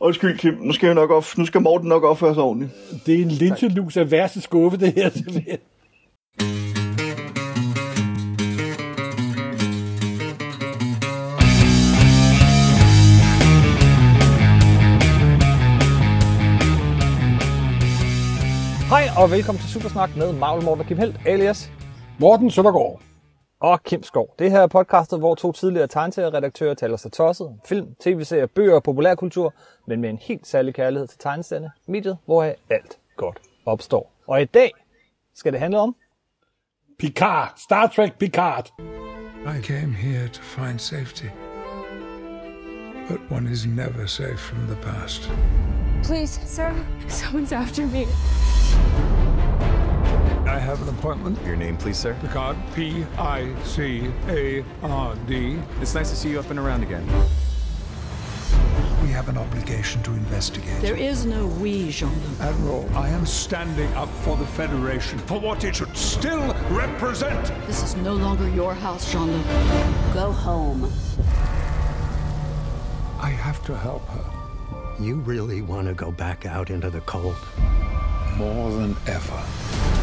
[0.00, 0.54] Undskyld, Kim.
[0.60, 2.72] Nu skal, jeg nok op, nu skal Morten nok opføre sig ordentligt.
[3.06, 5.10] Det er en linchelus af værste skuffe, det her.
[18.88, 21.70] Hej og velkommen til Supersnak med Marvel Morten og Kim Helt, alias
[22.18, 23.00] Morten Søndergaard.
[23.60, 24.34] Og Kim Skov.
[24.38, 28.74] Det her er podcastet, hvor to tidligere tegneserieredaktører taler sig tosset, om film, tv-serier, bøger
[28.74, 29.54] og populærkultur,
[29.86, 34.12] men med en helt særlig kærlighed til tegneserierne, mediet, hvor alt godt opstår.
[34.26, 34.72] Og i dag
[35.34, 35.96] skal det handle om
[36.98, 37.52] Picard.
[37.56, 38.72] Star Trek Picard.
[39.58, 41.26] I came here to find safety.
[43.08, 45.30] But one is never safe from the past.
[46.02, 46.74] Please, sir.
[47.08, 48.06] Someone's after me.
[50.56, 51.38] I have an appointment.
[51.44, 52.16] Your name, please, sir.
[52.22, 52.56] Picard.
[52.74, 55.58] P I C A R D.
[55.82, 57.06] It's nice to see you up and around again.
[59.02, 60.80] We have an obligation to investigate.
[60.80, 62.40] There is no we, Jean-Luc.
[62.40, 67.52] Admiral, I am standing up for the Federation, for what it should still represent.
[67.66, 69.44] This is no longer your house, Jean-Luc.
[70.14, 70.90] Go home.
[73.20, 77.36] I have to help her You really want to go back out into the cold?
[78.36, 79.95] more than ever.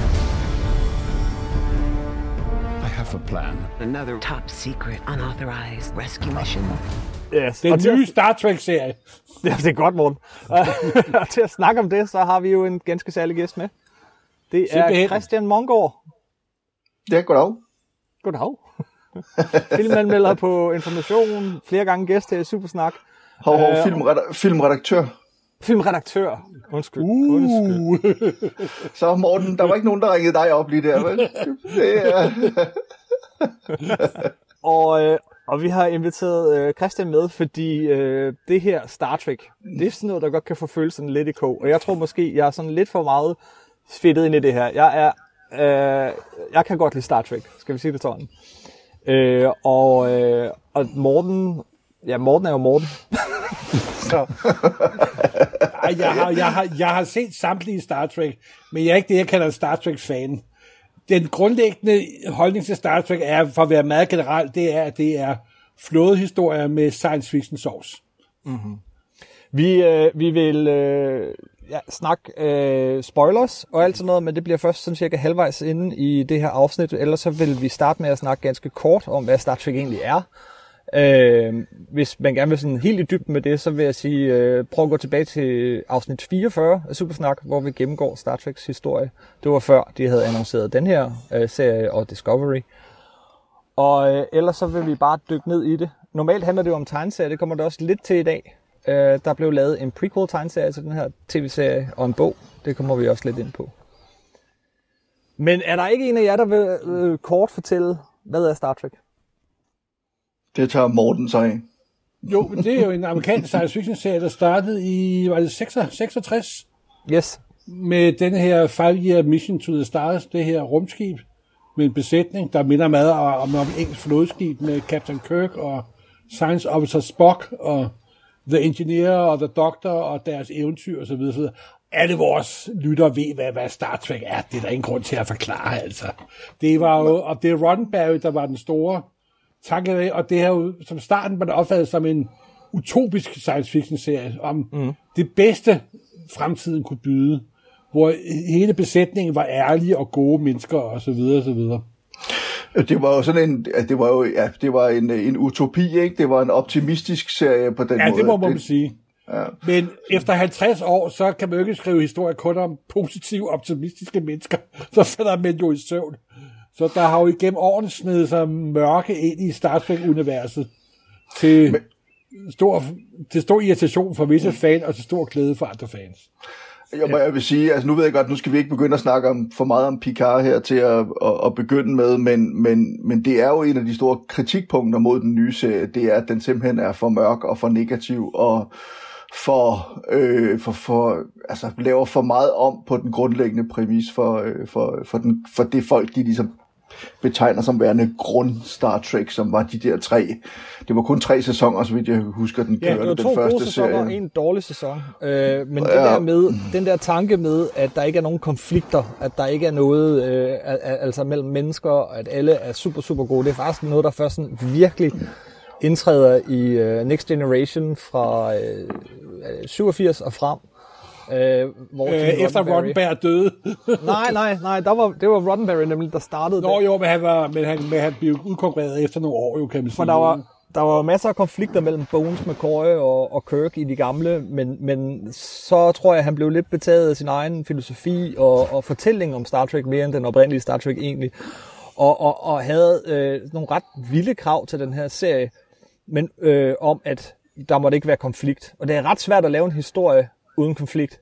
[3.14, 3.58] A plan.
[3.82, 6.64] Another top secret, unauthorized rescue mission.
[7.34, 7.62] yes.
[7.62, 8.94] Den og nye Star Trek-serie.
[9.44, 10.18] Ja, det er godt, Morten.
[11.20, 13.70] og til at snakke om det, så har vi jo en ganske særlig gæst med.
[14.52, 15.08] Det er Simpelthen.
[15.08, 15.96] Christian Mongård.
[17.12, 17.56] Det er goddag.
[18.24, 18.56] Goddag.
[19.78, 22.94] Filmanmelder på Information, flere gange gæst her i Supersnak.
[23.46, 25.06] Hov, hov, filmred- filmredaktør.
[25.62, 26.48] Filmredaktør.
[26.72, 27.04] Undskyld.
[27.04, 27.34] Uh.
[27.36, 28.50] Undskyld.
[28.94, 31.18] Så Morten, der var ikke nogen, der ringede dig op lige der, vel?
[31.76, 32.32] Det er...
[34.64, 39.40] Og, øh, og vi har inviteret øh, Christian med, fordi øh, det her Star Trek,
[39.80, 41.62] det er sådan noget, der godt kan få følelsen lidt i kog.
[41.62, 43.36] Og jeg tror måske, jeg er sådan lidt for meget
[43.90, 44.66] fedtet ind i det her.
[44.66, 45.12] Jeg er,
[45.54, 46.14] øh,
[46.54, 48.28] jeg kan godt lide Star Trek, skal vi sige det sådan.
[49.08, 51.62] Øh, og, øh, og Morten,
[52.08, 52.88] ja Morten er jo Morten.
[54.10, 54.26] Så,
[55.84, 58.38] Ej, jeg, har, jeg, har, jeg har set samtlige Star Trek,
[58.72, 60.44] men jeg er ikke det, jeg kalder en Star Trek-fan.
[61.10, 64.98] Den grundlæggende holdning til Star Trek er, for at være meget generelt, det er, at
[64.98, 65.36] det er
[65.80, 68.02] flådehistorier med science fiction sauce.
[68.46, 68.78] Mm-hmm.
[69.52, 71.36] vi, øh, vi vil øh,
[71.70, 75.62] ja, snakke øh, spoilers og alt sådan noget, men det bliver først sådan cirka halvvejs
[75.62, 76.94] inde i det her afsnit.
[76.94, 80.00] Ellers så vil vi starte med at snakke ganske kort om, hvad Star Trek egentlig
[80.04, 80.22] er.
[80.96, 84.34] Øh, hvis man gerne vil sådan helt i dybden med det, så vil jeg sige,
[84.34, 88.66] øh, prøv at gå tilbage til afsnit 44 af Supersnak, hvor vi gennemgår Star Treks
[88.66, 89.12] historie.
[89.44, 92.62] Det var før de havde annonceret den her øh, serie og Discovery.
[93.76, 95.90] Og øh, ellers så vil vi bare dykke ned i det.
[96.14, 98.58] Normalt handler det jo om tegneserier, det kommer det også lidt til i dag.
[98.88, 102.36] Øh, der blev lavet en prequel tegneserie til den her tv-serie og en bog.
[102.66, 103.70] Det kommer vi også lidt ind på.
[105.38, 108.74] Men er der ikke en af jer, der vil øh, kort fortælle, hvad er Star
[108.74, 108.92] Trek?
[110.56, 111.60] Det tager Morten sig af.
[112.24, 115.98] Jo, men det er jo en amerikansk science fiction-serie, der startede i var det 66,
[115.98, 116.68] 66
[117.14, 117.40] Yes.
[117.68, 121.18] med den her five-year mission to the stars, det her rumskib
[121.78, 125.84] med en besætning, der minder meget om, om et engelsk flådeskib med Captain Kirk og
[126.32, 127.90] Science Officer Spock og
[128.48, 131.22] The Engineer og The Doctor og deres eventyr osv.
[131.22, 131.42] osv.
[131.92, 134.42] Alle vores lyttere ved, hvad, hvad Star Trek er.
[134.42, 136.08] Det er der ingen grund til at forklare, altså.
[136.62, 139.02] Det var jo, og det er Roddenberry, der var den store
[139.66, 142.30] tanke ved, og det her jo, som starten var det opfattet som en
[142.74, 144.92] utopisk science fiction serie om mm.
[145.16, 145.82] det bedste
[146.36, 147.42] fremtiden kunne byde,
[147.92, 148.14] hvor
[148.54, 151.82] hele besætningen var ærlige og gode mennesker og så videre og så videre.
[152.76, 156.00] Det var jo sådan en, ja, det var jo, ja, det var en, en utopi,
[156.00, 156.16] ikke?
[156.18, 158.18] Det var en optimistisk serie på den Ja, måde.
[158.18, 158.98] det må man sige.
[159.34, 159.44] Ja.
[159.68, 164.22] Men efter 50 år, så kan man jo ikke skrive historier kun om positive, optimistiske
[164.22, 164.58] mennesker.
[164.94, 166.16] Så falder man jo i søvn.
[166.78, 170.68] Så der har jo igennem årene snedet sig mørke ind i Star Trek-universet
[171.38, 171.82] til, Men...
[172.52, 172.84] stor,
[173.32, 176.30] til stor irritation for visse fans og til stor glæde for andre fans.
[176.98, 178.94] Jeg, må, jeg vil sige, altså nu ved jeg godt, nu skal vi ikke begynde
[178.94, 182.62] at snakke om, for meget om Picard her til at, at, at begynde med, men,
[182.62, 186.04] men, men det er jo en af de store kritikpunkter mod den nye serie, det
[186.04, 188.72] er, at den simpelthen er for mørk og for negativ og
[189.46, 194.68] for, øh, for, for altså laver for meget om på den grundlæggende præmis for, øh,
[194.68, 196.52] for, for, den, for det folk, de ligesom
[197.22, 200.28] betegner som værende grund Star Trek, som var de der tre.
[200.88, 203.24] Det var kun tre sæsoner, så vidt jeg husker, den Ja, kørte, det var den
[203.24, 205.02] to første gode sæsoner og en dårlig sæson.
[205.22, 205.90] Øh, men Ja.
[205.90, 209.46] det der med, den der tanke med, at der ikke er nogen konflikter, at der
[209.46, 213.44] ikke er noget øh, al- al- altså mellem mennesker, at alle er super, super gode,
[213.46, 215.12] det er faktisk noget, der først sådan virkelig
[215.82, 218.60] indtræder i uh, Next Generation fra uh,
[219.66, 220.58] 87 og frem.
[221.28, 221.36] Uh,
[221.96, 223.52] hvor øh, efter Roddenberry døde.
[224.06, 226.86] nej, nej, nej, der var, det var Roddenberry nemlig, der startede Nå det.
[226.86, 229.84] jo, men han, var, men han, men han blev udkonkurreret efter nogle år, jo, kan
[229.84, 229.96] man sige.
[229.96, 230.42] For der var,
[230.76, 234.78] der var masser af konflikter mellem Bones, McCoy og, og Kirk i de gamle, men,
[234.80, 238.84] men så tror jeg, at han blev lidt betaget af sin egen filosofi og, og
[238.84, 241.32] fortælling om Star Trek mere end den oprindelige Star Trek egentlig.
[241.96, 245.52] Og, og, og havde øh, nogle ret vilde krav til den her serie,
[246.08, 247.36] men øh, om at
[247.70, 248.74] der måtte ikke være konflikt.
[248.80, 251.22] Og det er ret svært at lave en historie uden konflikt.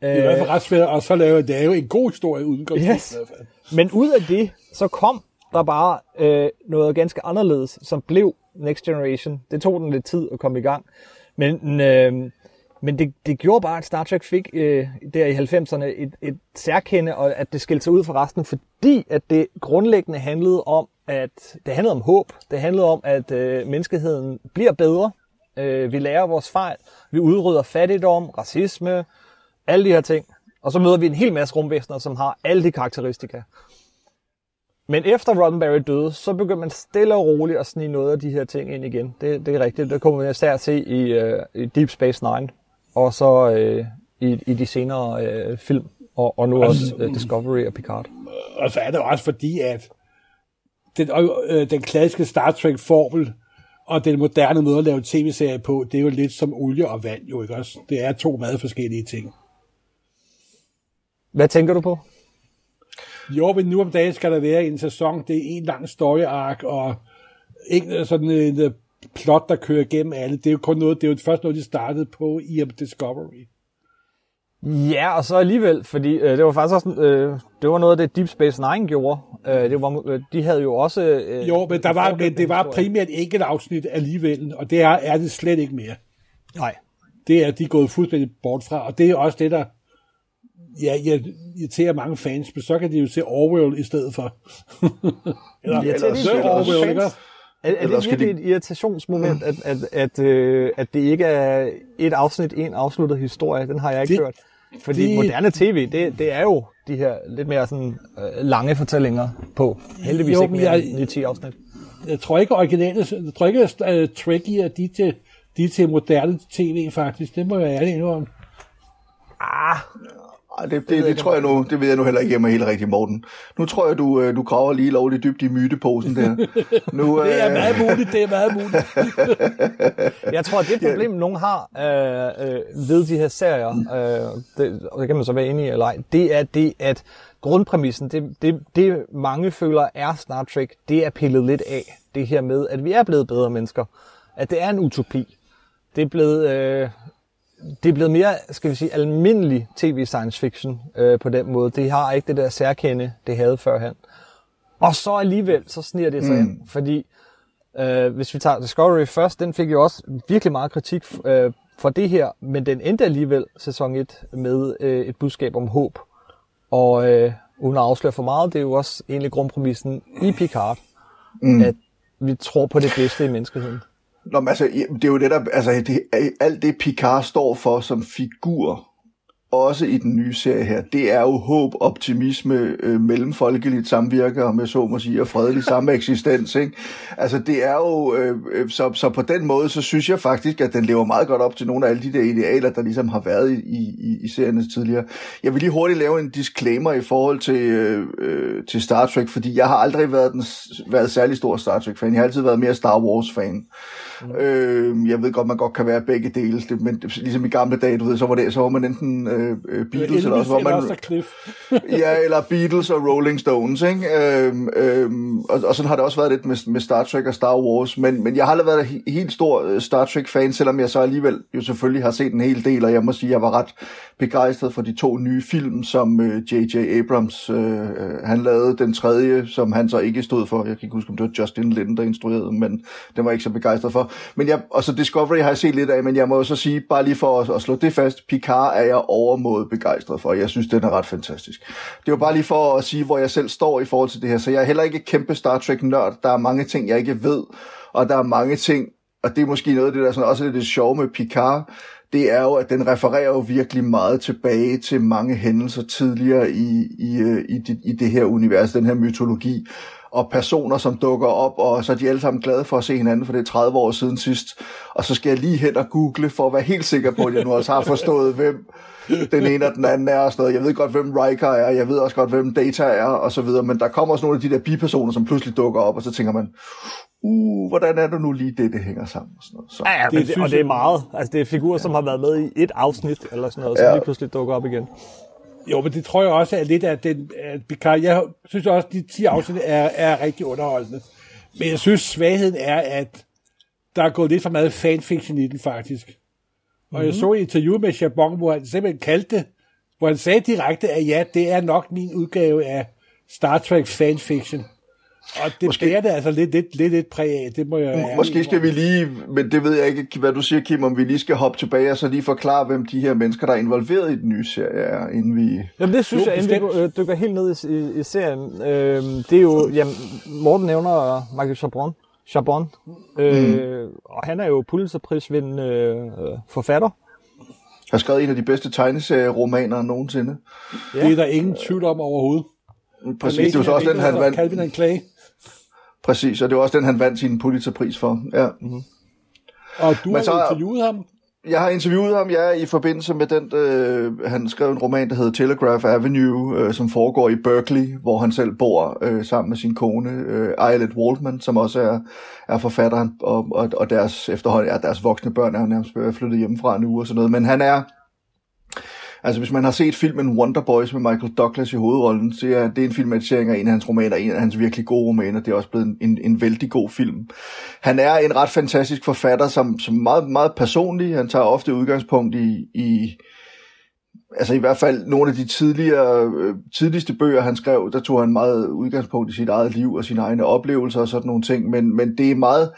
[0.00, 2.10] Det er i hvert fald ret svært at så lave, det er jo en god
[2.10, 2.94] historie uden konflikt.
[2.94, 3.16] Yes.
[3.72, 8.84] Men ud af det, så kom der bare øh, noget ganske anderledes, som blev Next
[8.84, 9.42] Generation.
[9.50, 10.86] Det tog den lidt tid at komme i gang.
[11.36, 12.30] Men, øh,
[12.82, 16.38] men det, det gjorde bare, at Star Trek fik øh, der i 90'erne et, et
[16.54, 20.88] særkende, og at det skilte sig ud fra resten, fordi at det grundlæggende handlede om,
[21.06, 22.32] at det handlede om håb.
[22.50, 25.10] Det handlede om, at øh, menneskeheden bliver bedre.
[25.56, 26.76] Øh, vi lærer vores fejl.
[27.10, 29.04] Vi udrydder fattigdom, racisme,
[29.66, 30.26] alle de her ting.
[30.62, 33.42] Og så møder vi en hel masse rumvæsener, som har alle de karakteristika.
[34.88, 38.30] Men efter Roddenberry døde, så begyndte man stille og roligt at snige noget af de
[38.30, 39.14] her ting ind igen.
[39.20, 39.90] Det, det er rigtigt.
[39.90, 42.48] Det kommer vi især se i, øh, i Deep Space Nine,
[42.94, 43.86] og så øh,
[44.20, 45.84] i, i de senere øh, film,
[46.16, 48.06] og, og nu også øh, Discovery og Picard.
[48.56, 49.88] Og så er det også fordi, at
[50.96, 51.10] den,
[51.48, 53.32] øh, den klassiske Star Trek-formel,
[53.86, 57.04] og den moderne måde at lave tv-serier på, det er jo lidt som olie og
[57.04, 57.78] vand, jo ikke også?
[57.88, 59.34] Det er to meget forskellige ting.
[61.32, 61.98] Hvad tænker du på?
[63.30, 66.20] Jo, men nu om dagen skal der være en sæson, det er en lang story
[66.20, 66.94] arc, og
[67.70, 68.72] ikke sådan en uh,
[69.14, 70.36] plot, der kører igennem alle.
[70.36, 73.46] Det er jo kun noget, det er jo først noget, de startede på i Discovery.
[74.66, 78.08] Ja, og så alligevel, fordi øh, det var faktisk også, øh, det var noget af
[78.08, 79.20] det Deep Space Nine gjorde.
[79.46, 81.02] Øh, det var, øh, de havde jo også...
[81.02, 84.88] Øh, jo, men, der var, men det var primært enkelt afsnit alligevel, og det er,
[84.88, 85.94] er det slet ikke mere.
[86.56, 86.74] Nej.
[87.26, 89.64] Det er de er gået fuldstændig bort fra, og det er også det, der
[90.82, 91.22] ja, jeg
[91.56, 94.36] irriterer mange fans, men så kan de jo se Orwell i stedet for.
[95.64, 97.02] eller, ja, eller, eller Orwell, ikke?
[97.02, 98.42] Er, er det virkelig de...
[98.42, 103.66] et irritationsmoment, at, at, at, øh, at det ikke er et afsnit, en afsluttet historie?
[103.66, 104.34] Den har jeg ikke det, hørt.
[104.80, 105.16] Fordi de...
[105.16, 109.80] moderne tv, det, det er jo de her lidt mere sådan øh, lange fortællinger på.
[110.02, 111.54] Heldigvis jo, ikke mere jeg, end 10 afsnit.
[112.08, 115.14] Jeg tror ikke originale, jeg tror ikke, at uh, Trekkie er de til,
[115.56, 117.34] de til moderne tv faktisk.
[117.34, 118.26] Det må jeg ærlig indrømme.
[119.40, 119.76] Ah,
[120.58, 122.50] ej, det, det, det, det tror jeg nu, det ved jeg nu heller ikke hjemme
[122.50, 123.24] helt rigtigt, Morten.
[123.58, 126.36] Nu tror jeg, du, øh, du graver lige lovligt dybt i myteposen der.
[126.92, 127.52] Nu, det er øh...
[127.52, 128.86] meget muligt, det er meget muligt.
[130.36, 131.18] jeg tror, at det problem, ja.
[131.18, 135.32] nogen har øh, øh, ved de her serier, øh, det, og det kan man så
[135.32, 137.02] være enig i eller ej, det er det, at
[137.40, 141.98] grundpræmissen, det, det, det mange føler er Star Trek, det er pillet lidt af.
[142.14, 143.84] Det her med, at vi er blevet bedre mennesker.
[144.36, 145.36] At det er en utopi.
[145.96, 146.50] Det er blevet...
[146.50, 146.88] Øh,
[147.82, 151.70] det er blevet mere, skal vi sige, almindelig tv science fiction øh, på den måde.
[151.70, 153.94] Det har ikke det der særkende, det havde førhen.
[154.80, 156.40] Og så alligevel, så sniger det sig mm.
[156.40, 157.06] ind, fordi
[157.78, 161.90] øh, hvis vi tager Discovery først, den fik jo også virkelig meget kritik øh, for
[161.90, 165.98] det her, men den endte alligevel sæson 1 med øh, et budskab om håb.
[166.70, 170.78] Og øh, uden at afsløre for meget, det er jo også egentlig grundpræmissen i Picard,
[171.42, 171.62] mm.
[171.62, 171.74] at
[172.20, 173.80] vi tror på det bedste i menneskeheden.
[174.32, 176.00] Nå, men altså, det er jo det, der, altså, det,
[176.40, 178.88] alt det Picard står for som figur,
[179.54, 184.54] også i den nye serie her, det er jo håb, optimisme, øh, mellemfolkeligt samvirke, og
[184.54, 186.54] med så må sige, og fredelig samme eksistens.
[186.54, 186.72] Ikke?
[187.16, 190.60] Altså det er jo, øh, øh, så, så på den måde, så synes jeg faktisk,
[190.60, 193.08] at den lever meget godt op til nogle af alle de der idealer, der ligesom
[193.08, 195.04] har været i, i, i serien tidligere.
[195.42, 199.28] Jeg vil lige hurtigt lave en disclaimer i forhold til, øh, øh, til Star Trek,
[199.28, 200.44] fordi jeg har aldrig været, den,
[200.90, 202.12] været særlig stor Star Trek-fan.
[202.12, 203.66] Jeg har altid været mere Star Wars-fan.
[204.22, 204.36] Mm.
[204.36, 207.98] Øh, jeg ved godt, man godt kan være begge dele, men ligesom i gamle dage,
[207.98, 210.60] du ved, så var, det, så var man enten øh, øh Beatles, eller også var
[210.60, 211.90] man...
[212.02, 214.06] ja, eller Beatles og Rolling Stones, ikke?
[214.18, 215.10] Øh, øh,
[215.48, 217.98] og, og sådan har det også været lidt med, med Star Trek og Star Wars,
[217.98, 221.00] men, men jeg har aldrig været en helt stor øh, Star Trek-fan, selvom jeg så
[221.00, 223.50] alligevel jo selvfølgelig har set en hel del, og jeg må sige, at jeg var
[223.50, 223.74] ret
[224.18, 226.76] begejstret for de to nye film, som J.J.
[226.76, 230.56] Øh, Abrams, øh, øh, han lavede den tredje, som han så ikke stod for.
[230.56, 232.84] Jeg kan ikke huske, om det var Justin Lin, der instruerede, men
[233.16, 234.12] den var jeg ikke så begejstret for.
[234.34, 236.80] Men jeg, og så Discovery har jeg set lidt af, men jeg må så sige,
[236.80, 240.32] bare lige for at, at slå det fast, Picard er jeg overmåde begejstret for.
[240.32, 241.60] Jeg synes, den er ret fantastisk.
[242.06, 244.30] Det var bare lige for at sige, hvor jeg selv står i forhold til det
[244.30, 244.38] her.
[244.38, 246.18] Så jeg er heller ikke kæmpe Star Trek-nørd.
[246.22, 247.42] Der er mange ting, jeg ikke ved,
[247.92, 248.88] og der er mange ting,
[249.22, 251.70] og det er måske noget af det, der sådan også er det sjove med Picard,
[252.12, 256.88] det er jo, at den refererer jo virkelig meget tilbage til mange hændelser tidligere i,
[256.98, 259.66] i, øh, i, det, i det her univers, den her mytologi
[260.14, 262.96] og personer, som dukker op, og så er de alle sammen glade for at se
[262.96, 264.60] hinanden, for det er 30 år siden sidst.
[264.94, 267.34] Og så skal jeg lige hen og google, for at være helt sikker på, at
[267.34, 268.66] jeg nu også har forstået, hvem
[269.08, 270.54] den ene og den anden er og sådan noget.
[270.54, 273.42] Jeg ved godt, hvem Riker er, jeg ved også godt, hvem Data er, og så
[273.42, 276.02] videre, men der kommer også nogle af de der bipersoner, som pludselig dukker op, og
[276.02, 276.48] så tænker man,
[277.22, 279.32] uh, hvordan er det nu lige det, det hænger sammen?
[279.36, 279.72] Og, sådan noget.
[279.72, 279.82] Så.
[279.86, 281.02] Ja, ja, det, det, og det er meget.
[281.14, 283.86] Altså, det er figurer, som har været med i et afsnit, eller sådan noget, som
[283.86, 283.94] ja.
[283.94, 284.88] lige pludselig dukker op igen.
[285.66, 288.00] Jo, men det tror jeg også er lidt af den at Picard.
[288.00, 291.00] Jeg synes også, at de 10 afsnit er, er rigtig underholdende.
[291.58, 293.24] Men jeg synes, svagheden er, at
[293.96, 296.08] der er gået lidt for meget fanfiction i den, faktisk.
[296.08, 296.14] Og
[296.90, 297.06] mm-hmm.
[297.06, 297.20] jeg Mhm.
[297.20, 299.44] så et interview med Chabon, hvor han simpelthen kaldte det,
[299.98, 302.86] hvor han sagde direkte, at ja, det er nok min udgave af
[303.28, 304.64] Star Trek fanfiction.
[305.44, 308.14] Og det Måske- bærer det altså lidt, lidt, lidt, lidt præg af, det må jeg
[308.16, 311.04] Måske skal vi lige, men det ved jeg ikke, hvad du siger, Kim, om vi
[311.04, 314.10] lige skal hoppe tilbage og så lige forklare, hvem de her mennesker, der er involveret
[314.12, 315.60] i den nye serie er, inden vi...
[315.80, 316.82] Jamen det synes Jo, jeg, inden vi bestemt.
[316.84, 319.94] øh, dykker helt ned i, i, i serien, øh, det er jo, jamen,
[320.26, 321.92] Morten nævner Michael Chabon,
[322.28, 322.70] Chabon
[323.18, 326.88] øh, og han er jo Pulitzerprisvindende øh, forfatter.
[327.90, 330.36] har skrevet en af de bedste tegneserieromaner nogensinde.
[330.94, 332.44] Det er der ingen tvivl om overhovedet.
[333.20, 334.36] Præcis, det var så også den, han vandt.
[334.36, 334.96] Calvin and Clay.
[336.04, 338.22] Præcis, og det var også den, han vandt sin Pulitzerpris for.
[338.32, 338.44] Ja.
[339.78, 341.04] Og du Men har så- interviewet ham.
[341.48, 345.14] Jeg har interviewet ham, ja, i forbindelse med den, øh, han skrev en roman, der
[345.14, 349.56] hedder Telegraph Avenue, øh, som foregår i Berkeley, hvor han selv bor øh, sammen med
[349.56, 352.00] sin kone, øh, Eyelet Waldman, som også er,
[352.48, 356.38] er forfatteren, og, og, og deres efterhånden, ja, deres voksne børn er jo nærmest flyttet
[356.38, 357.82] hjemmefra nu og sådan noget, men han er,
[359.24, 362.68] altså hvis man har set filmen Wonder Boys med Michael Douglas i hovedrollen, så er
[362.68, 365.52] det en filmatisering af en af hans romaner, en af hans virkelig gode romaner, det
[365.52, 367.28] er også blevet en, en, en vældig god film.
[367.82, 371.16] Han er en ret fantastisk forfatter, som, som er meget, meget personlig.
[371.16, 373.16] Han tager ofte udgangspunkt i, i
[374.36, 378.20] altså i hvert fald nogle af de tidligere, øh, tidligste bøger, han skrev, der tog
[378.20, 381.70] han meget udgangspunkt i sit eget liv og sine egne oplevelser og sådan nogle ting,
[381.70, 382.70] men, men det er meget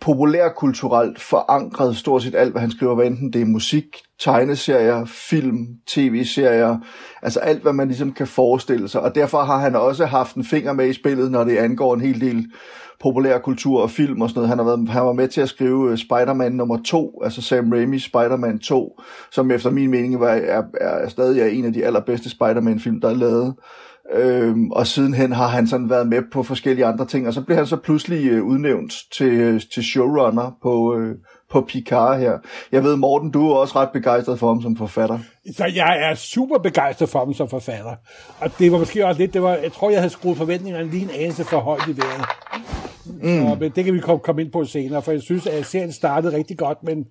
[0.00, 3.84] populærkulturelt forankret stort set alt, hvad han skriver, hvad enten det er musik,
[4.20, 6.78] tegneserier, film, tv-serier,
[7.22, 10.44] altså alt, hvad man ligesom kan forestille sig, og derfor har han også haft en
[10.44, 12.46] finger med i spillet, når det angår en hel del
[13.00, 14.48] populærkultur og film og sådan noget.
[14.48, 17.72] Han, har været, han var med til at skrive øh, Spider-Man nummer 2, altså Sam
[17.72, 21.84] Raimi's Spider-Man 2, som efter min mening var, er, er stadig er en af de
[21.84, 23.54] allerbedste Spider-Man-film, der er lavet.
[24.14, 27.56] Øhm, og sidenhen har han sådan været med på forskellige andre ting, og så blev
[27.56, 31.16] han så pludselig øh, udnævnt til, til showrunner på, øh,
[31.50, 32.38] på Picard her.
[32.72, 35.18] Jeg ved, Morten, du er også ret begejstret for ham som forfatter.
[35.56, 37.94] Så jeg er super begejstret for dem som forfatter.
[38.40, 41.02] Og det var måske også lidt, det var, jeg tror, jeg havde skruet forventningerne lige
[41.02, 42.24] en anelse for højt i vejret.
[43.06, 43.48] Mm.
[43.48, 45.92] Så, men det kan vi komme, komme ind på senere, for jeg synes, at serien
[45.92, 47.04] startede rigtig godt, men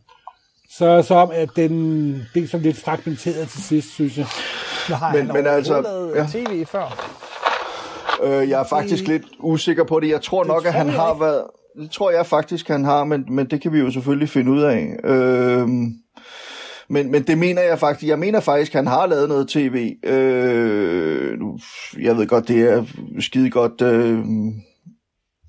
[0.72, 4.26] så som, at den blev sådan lidt fragmenteret til sidst, synes jeg.
[4.90, 6.26] Men, har Men- han men altså, lavet ja.
[6.32, 7.16] tv før?
[8.24, 10.10] Øh, jeg er faktisk lidt usikker på det.
[10.10, 11.22] Jeg tror nok, at han har ikke.
[11.26, 11.44] været...
[11.82, 14.62] Det tror jeg faktisk, han har, men, men det kan vi jo selvfølgelig finde ud
[14.62, 14.96] af.
[15.04, 15.94] Øhm,
[16.90, 18.10] men, men det mener jeg faktisk.
[18.10, 19.96] Jeg mener faktisk, han har lavet noget tv.
[20.06, 21.60] Øh, nu,
[22.02, 22.84] jeg ved godt, det er
[23.20, 23.82] skide godt...
[23.82, 24.20] Øh,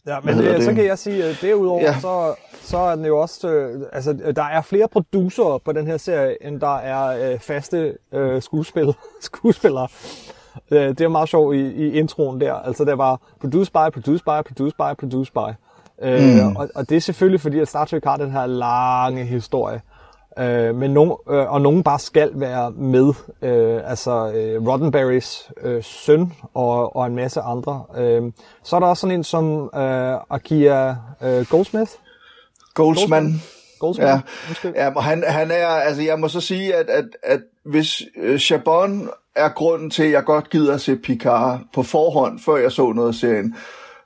[0.06, 0.76] Ja, men hedder øh, så det?
[0.76, 2.00] kan jeg sige, at derudover, ja.
[2.00, 2.34] så,
[2.70, 6.46] så er den jo også, øh, altså der er flere producer på den her serie,
[6.46, 9.88] end der er øh, faste øh, skuespil, skuespillere.
[10.70, 14.20] Øh, det er meget sjovt i, i introen der, altså der var produced by, produced
[14.24, 15.54] by, produced by, produced by.
[16.02, 16.56] Øh, Mm.
[16.56, 19.80] og, og det er selvfølgelig fordi, at Star Trek har den her lange historie.
[20.38, 23.12] Øh, men nogen, øh, og nogen bare skal være med.
[23.42, 27.82] Øh, altså øh, Roddenberrys øh, søn og, og en masse andre.
[27.96, 31.90] Øh, så er der også sådan en som øh, Akia øh, Goldsmith.
[32.74, 33.40] Goldsman.
[33.78, 34.08] Goldsmith.
[34.64, 38.02] Ja, ja og han, han er, altså jeg må så sige, at, at, at hvis
[38.16, 42.56] øh, Chabon er grunden til, at jeg godt gider at se Picard på forhånd, før
[42.56, 43.54] jeg så noget af serien,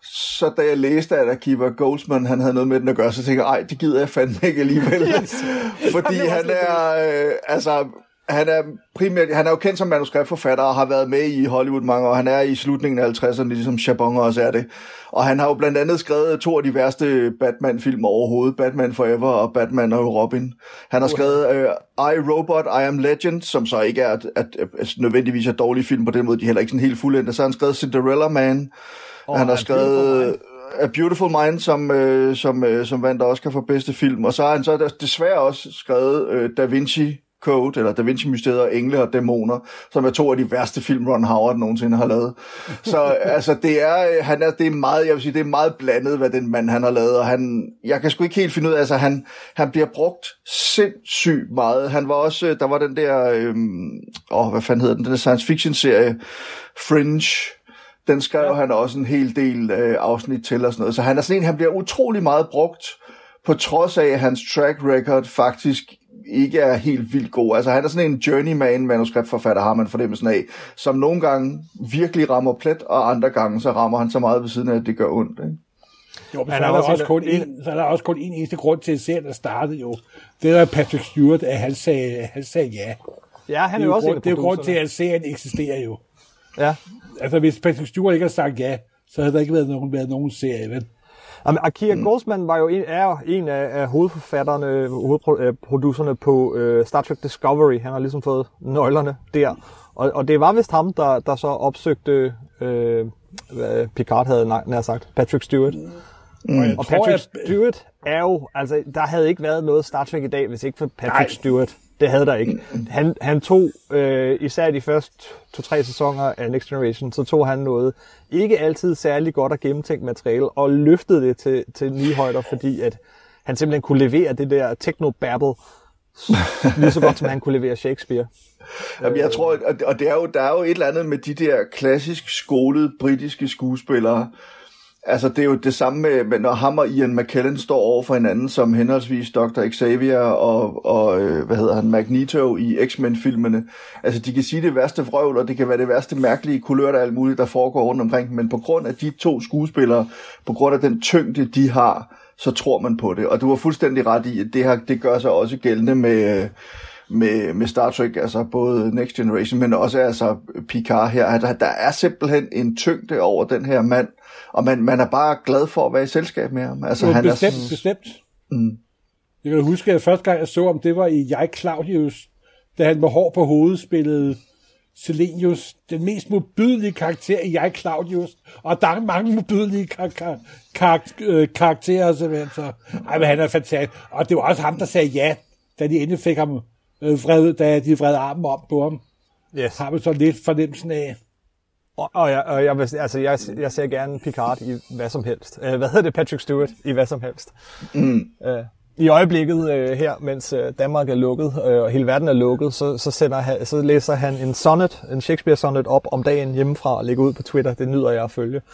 [0.03, 3.25] så da jeg læste, at Akiva Goldsman han havde noget med den at gøre, så
[3.25, 5.03] tænkte jeg, ej, det gider jeg fandme ikke alligevel.
[5.23, 5.35] Yes.
[5.95, 6.91] Fordi han er,
[7.27, 7.85] øh, altså,
[8.29, 8.63] han er
[8.95, 12.15] primært, han er jo kendt som manuskriptforfatter og har været med i Hollywood mange år.
[12.15, 14.67] Han er i slutningen af 50'erne, ligesom Chabon også er det.
[15.09, 18.57] Og han har jo blandt andet skrevet to af de værste Batman-film overhovedet.
[18.57, 20.53] Batman Forever og Batman og Robin.
[20.91, 21.63] Han har skrevet uh,
[21.99, 24.47] I, Robot, I Am Legend, som så ikke er at, at,
[24.79, 26.39] at nødvendigvis er dårlige film på den måde.
[26.39, 27.33] De er heller ikke sådan helt fuldendte.
[27.33, 28.71] Så har han skrevet Cinderella Man.
[29.27, 30.37] Og han har skrevet
[30.81, 34.25] A Beautiful Mind, som, øh, som, øh, som vandt Oscar for bedste film.
[34.25, 38.29] Og så har han så desværre også skrevet øh, Da Vinci Code, eller Da Vinci
[38.29, 39.59] Mysteriet og Engle og Dæmoner,
[39.93, 42.35] som er to af de værste film, Ron Howard nogensinde har lavet.
[42.83, 45.45] Så altså, det er, øh, han er, det er meget, jeg vil sige, det er
[45.45, 48.53] meget blandet, hvad den mand, han har lavet, og han, jeg kan sgu ikke helt
[48.53, 51.91] finde ud af, altså, han, han bliver brugt sindssygt meget.
[51.91, 53.55] Han var også, øh, der var den der, øh,
[54.31, 56.17] åh, hvad fanden hedder den, den der science fiction serie,
[56.89, 57.27] Fringe,
[58.07, 58.53] Den skrev ja.
[58.53, 60.95] han også en hel del øh, afsnit til og sådan noget.
[60.95, 62.85] Så han er sådan en, han bliver utrolig meget brugt,
[63.45, 65.83] på trods af, at hans track record faktisk
[66.27, 67.57] ikke er helt vildt god.
[67.57, 70.45] Altså han er sådan en journeyman manuskriptforfatter, har man fornemmelsen af,
[70.77, 74.49] som nogle gange virkelig rammer plet, og andre gange så rammer han så meget ved
[74.49, 75.39] siden af, at det gør ondt.
[75.39, 75.57] Ikke?
[76.35, 78.57] Jo, men så er, der også kun en, så er der også kun en eneste
[78.57, 79.97] grund til, at serien er startet jo.
[80.43, 82.95] Det er Patrick Stewart, at han sagde, han sagde ja.
[83.49, 85.81] Ja, han det er jo også grund, Det er jo grund til, at serien eksisterer
[85.81, 85.99] jo.
[86.59, 86.75] Ja.
[87.21, 88.79] Altså, hvis Patrick Stewart ikke havde sagt ja,
[89.09, 90.87] så havde der ikke været nogen, været nogen serie, vel?
[91.47, 92.05] Jamen, Akira mm.
[92.05, 97.81] Goldsman var jo en, er en af, af hovedforfatterne, hovedproducerne på øh, Star Trek Discovery.
[97.81, 99.55] Han har ligesom fået nøglerne der.
[99.95, 103.07] Og, og det var vist ham, der, der så opsøgte, øh,
[103.53, 105.75] hvad Picard havde nær sagt, Patrick Stewart.
[106.49, 106.59] Mm.
[106.59, 110.25] Og Og Patrick jeg- Stewart er jo, altså der havde ikke været noget Star Trek
[110.25, 111.29] i dag, hvis ikke for Patrick Nej.
[111.29, 111.77] Stewart.
[112.01, 112.61] Det havde der ikke.
[112.91, 117.59] Han, han tog, øh, især de første to-tre sæsoner af Next Generation, så tog han
[117.59, 117.95] noget
[118.31, 122.81] ikke altid særlig godt og gennemtænkt materiale, og løftede det til, til nye højder, fordi
[122.81, 122.99] at
[123.45, 125.55] han simpelthen kunne levere det der techno-babble,
[126.81, 128.27] lige så godt som han kunne levere Shakespeare.
[129.03, 131.07] Jamen, jeg tror, og det- og det er jo, der er jo et eller andet
[131.07, 134.31] med de der klassisk skolede britiske skuespillere.
[135.07, 138.15] Altså, det er jo det samme med, når ham og Ian McKellen står over for
[138.15, 139.69] hinanden, som henholdsvis Dr.
[139.71, 143.65] Xavier og, og øh, hvad hedder han, Magneto i X-Men-filmene.
[144.03, 146.93] Altså, de kan sige det værste vrøvl, og det kan være det værste mærkelige kulør,
[146.93, 148.35] der er alt muligt, der foregår rundt omkring.
[148.35, 150.09] Men på grund af de to skuespillere,
[150.47, 153.27] på grund af den tyngde, de har, så tror man på det.
[153.27, 156.49] Og du har fuldstændig ret i, at det, her, det gør sig også gældende med...
[157.09, 160.37] Med, med Star Trek, altså både Next Generation, men også altså
[160.69, 161.39] Picard her.
[161.39, 164.09] Der, der er simpelthen en tyngde over den her mand,
[164.55, 166.85] og man, man er bare glad for at være i selskab med ham.
[166.85, 168.07] Altså, han bestemt, er, bestemt.
[168.51, 168.79] Mm.
[169.45, 172.29] Jeg kan huske, at første gang jeg så ham, det var i Jeg Claudius,
[172.79, 174.37] da han med hår på hovedet spillede
[174.97, 178.31] Selenius, den mest modbydelige karakter i Jeg Claudius,
[178.63, 180.41] og der er mange modbydelige kar- kar-
[180.75, 182.49] kar- øh, karakterer, simpelthen.
[182.55, 182.73] Så,
[183.09, 183.93] ej, men han er fantastisk.
[184.11, 185.37] Og det var også ham, der sagde ja,
[185.79, 186.61] da de endelig fik ham
[187.03, 189.01] øh, vredet, da de vred armen om på ham.
[189.59, 189.77] Yes.
[189.77, 191.17] Har man så lidt fornemmelsen af.
[191.97, 195.59] Og, og, jeg, og jeg, altså, jeg, jeg ser gerne Picard i hvad som helst.
[195.63, 196.15] Uh, hvad hedder det?
[196.15, 197.53] Patrick Stewart i hvad som helst.
[197.95, 198.25] Mm.
[198.41, 198.51] Uh,
[198.97, 202.75] I øjeblikket uh, her, mens uh, Danmark er lukket, uh, og hele verden er lukket,
[202.75, 206.97] så, så, sender han, så læser han en sonnet, en Shakespeare-sonnet op om dagen hjemmefra
[206.97, 207.75] og lægger ud på Twitter.
[207.75, 208.61] Det nyder jeg at følge.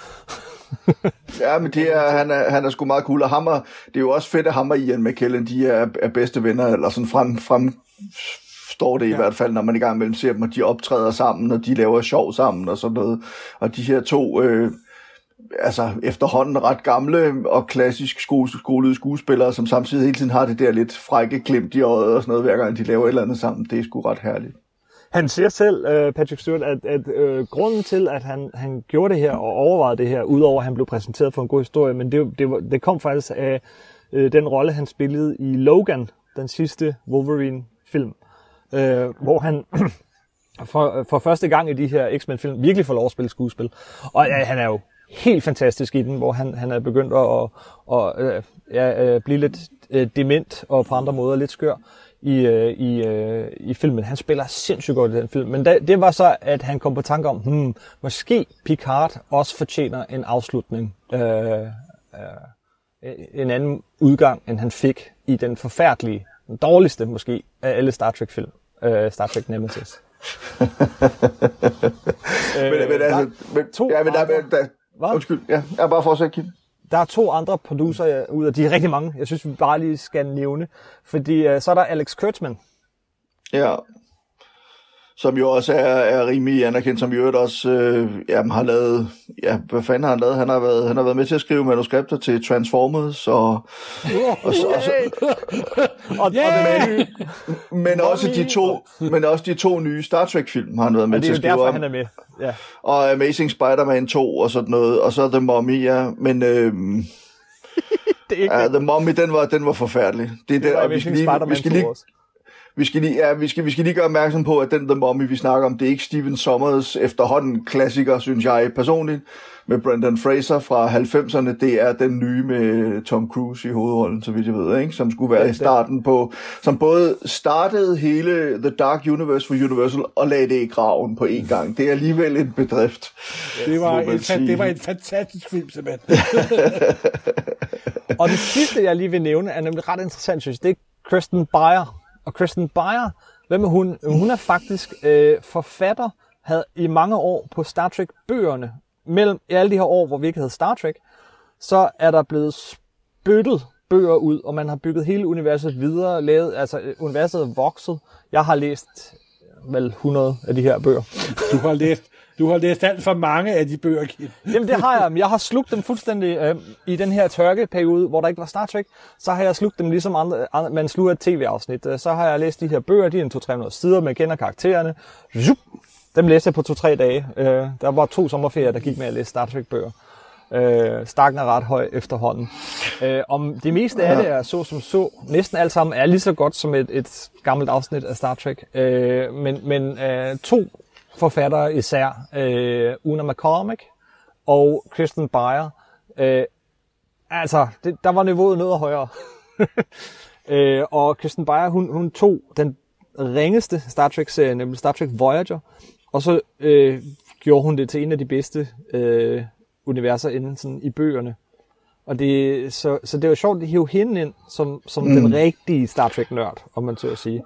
[1.40, 3.96] Ja, men det er, han, er, han er sgu meget cool, og ham og, det
[3.96, 6.88] er jo også fedt, at ham og Ian McKellen, de er, er bedste venner, eller
[6.88, 7.74] sådan frem, frem
[8.80, 9.16] står det i ja.
[9.16, 11.74] hvert fald, når man i gang imellem ser dem, og de optræder sammen, og de
[11.74, 13.20] laver sjov sammen og sådan noget.
[13.58, 14.70] Og de her to, øh,
[15.58, 20.58] altså efterhånden ret gamle og klassisk sko- skolede skuespillere, som samtidig hele tiden har det
[20.58, 23.22] der lidt frække glimt i øjet og sådan noget, hver gang de laver et eller
[23.22, 24.56] andet sammen, det er sgu ret herligt.
[25.12, 29.14] Han siger selv, uh, Patrick Stewart, at, at uh, grunden til, at han, han gjorde
[29.14, 31.94] det her og overvejede det her, udover at han blev præsenteret for en god historie,
[31.94, 33.60] men det, det, var, det kom faktisk af
[34.12, 38.12] uh, den rolle, han spillede i Logan, den sidste Wolverine-film,
[38.72, 39.64] øh, hvor han
[40.72, 43.72] for, for første gang i de her X-Men-film virkelig får lov at spille skuespil.
[44.14, 44.80] Og ja, han er jo
[45.10, 47.48] helt fantastisk i den, hvor han, han er begyndt at,
[47.92, 48.42] at, at øh,
[48.74, 49.58] ja, øh, blive lidt
[49.90, 51.74] øh, dement og på andre måder lidt skør
[52.22, 52.46] i,
[52.78, 53.02] i,
[53.56, 54.04] i filmen.
[54.04, 55.50] Han spiller sindssygt godt i den film.
[55.50, 59.56] Men da, det var så, at han kom på tanke om, hmm, måske Picard også
[59.56, 60.96] fortjener en afslutning.
[61.12, 61.68] Øh, øh,
[63.34, 68.10] en anden udgang, end han fik i den forfærdelige, den dårligste måske, af alle Star
[68.10, 68.50] Trek-film.
[68.82, 70.00] Øh, Star Trek Nemesis.
[70.60, 70.68] men,
[72.88, 74.66] men, altså, men, to ja, men der, andre- der,
[75.00, 76.44] der, undskyld, ja, jeg er bare fortsat, Kim.
[76.90, 79.78] Der er to andre producer ud af de er rigtig mange, jeg synes, vi bare
[79.78, 80.68] lige skal nævne.
[81.04, 82.58] Fordi øh, så er der Alex Kurtzman.
[83.52, 83.74] Ja.
[85.20, 89.08] Som jo også er, er rimelig anerkendt, som øvrigt også øh, jamen, har lavet,
[89.42, 90.36] ja, hvad fanden har han lavet?
[90.36, 93.50] Han har været, han har været med til at skrive manuskripter til Transformers, og,
[94.44, 94.54] og,
[96.18, 97.06] og Yeah!
[97.72, 101.18] men, også de to, men også de to nye Star Trek-film har han været med
[101.18, 101.74] og det til er at jo skrive derfor, om.
[101.74, 102.04] han er med.
[102.40, 102.54] Ja.
[102.82, 106.10] Og Amazing Spider-Man 2 og sådan noget, og så The Mummy, ja.
[106.18, 106.72] Men øh,
[108.30, 110.30] Det er ikke ja, The Mummy, den var, den var forfærdelig.
[110.48, 112.04] Det, er det den, var og vi skal lige, vi skal 2 lige, også.
[112.76, 114.94] Vi skal lige, ja, vi skal, vi skal lige gøre opmærksom på, at den The
[114.94, 119.20] Mummy, vi snakker om, det er ikke Steven Sommers efterhånden klassiker, synes jeg personligt,
[119.66, 121.58] med Brendan Fraser fra 90'erne.
[121.60, 124.92] Det er den nye med Tom Cruise i hovedrollen, så vidt jeg ved, ikke?
[124.92, 130.04] som skulle være i starten på, som både startede hele The Dark Universe for Universal
[130.16, 131.76] og lagde det i graven på én gang.
[131.76, 133.12] Det er alligevel en bedrift.
[133.66, 134.46] Det var, en, sige.
[134.46, 136.16] det var en fantastisk film, simpelthen.
[138.18, 140.62] Og det sidste, jeg lige vil nævne, er nemlig ret interessant, synes jeg.
[140.62, 141.99] Det er Kristen Beyer.
[142.24, 143.10] Og Kristen Beyer,
[143.48, 143.98] hvem er hun?
[144.04, 146.08] Hun er faktisk øh, forfatter,
[146.42, 148.72] havde i mange år på Star Trek-bøgerne
[149.06, 150.94] mellem i alle de her år, hvor vi ikke havde Star Trek,
[151.60, 156.54] så er der blevet spyttet bøger ud, og man har bygget hele universet videre, lavet,
[156.56, 157.98] altså øh, universet er vokset.
[158.32, 159.14] Jeg har læst
[159.66, 161.02] øh, vel 100 af de her bøger.
[161.52, 162.02] Du har læst,
[162.40, 164.28] du har læst alt for mange af de bøger, Kim.
[164.52, 168.20] Jamen det har jeg, jeg har slugt dem fuldstændig øh, i den her tørkeperiode, hvor
[168.20, 168.86] der ikke var Star Trek.
[169.18, 171.86] Så har jeg slugt dem ligesom andre, andre man sluger et tv-afsnit.
[171.86, 174.36] Øh, så har jeg læst de her bøger, de er en 200-300 sider, man kender
[174.36, 174.94] karaktererne.
[175.46, 175.58] Zup,
[176.16, 177.26] dem læste jeg på to-tre dage.
[177.36, 177.46] Øh,
[177.80, 179.90] der var to sommerferier, der gik med at læse Star Trek-bøger.
[180.52, 182.50] Øh, stakken er ret høj efterhånden.
[183.02, 185.10] Øh, om det meste af det er så som så.
[185.28, 188.64] Næsten alt sammen er lige så godt som et, et gammelt afsnit af Star Trek.
[188.74, 190.64] Øh, men men øh, to
[191.16, 193.82] forfattere især, øh, Una McCormick
[194.46, 195.70] og Kristen Beyer,
[196.18, 196.44] øh,
[197.30, 199.08] altså, det, der var niveauet noget højere.
[200.48, 202.76] øh, og Kristen Beyer, hun, hun tog den
[203.18, 205.58] ringeste Star Trek-serie, nemlig Star Trek Voyager,
[206.12, 207.02] og så øh,
[207.40, 209.44] gjorde hun det til en af de bedste øh,
[209.86, 211.34] universer inden sådan, i bøgerne.
[212.06, 215.14] Og det, så, så det var sjovt at hive hende ind som, som mm.
[215.14, 217.42] den rigtige Star Trek-nørd, om man tør at sige.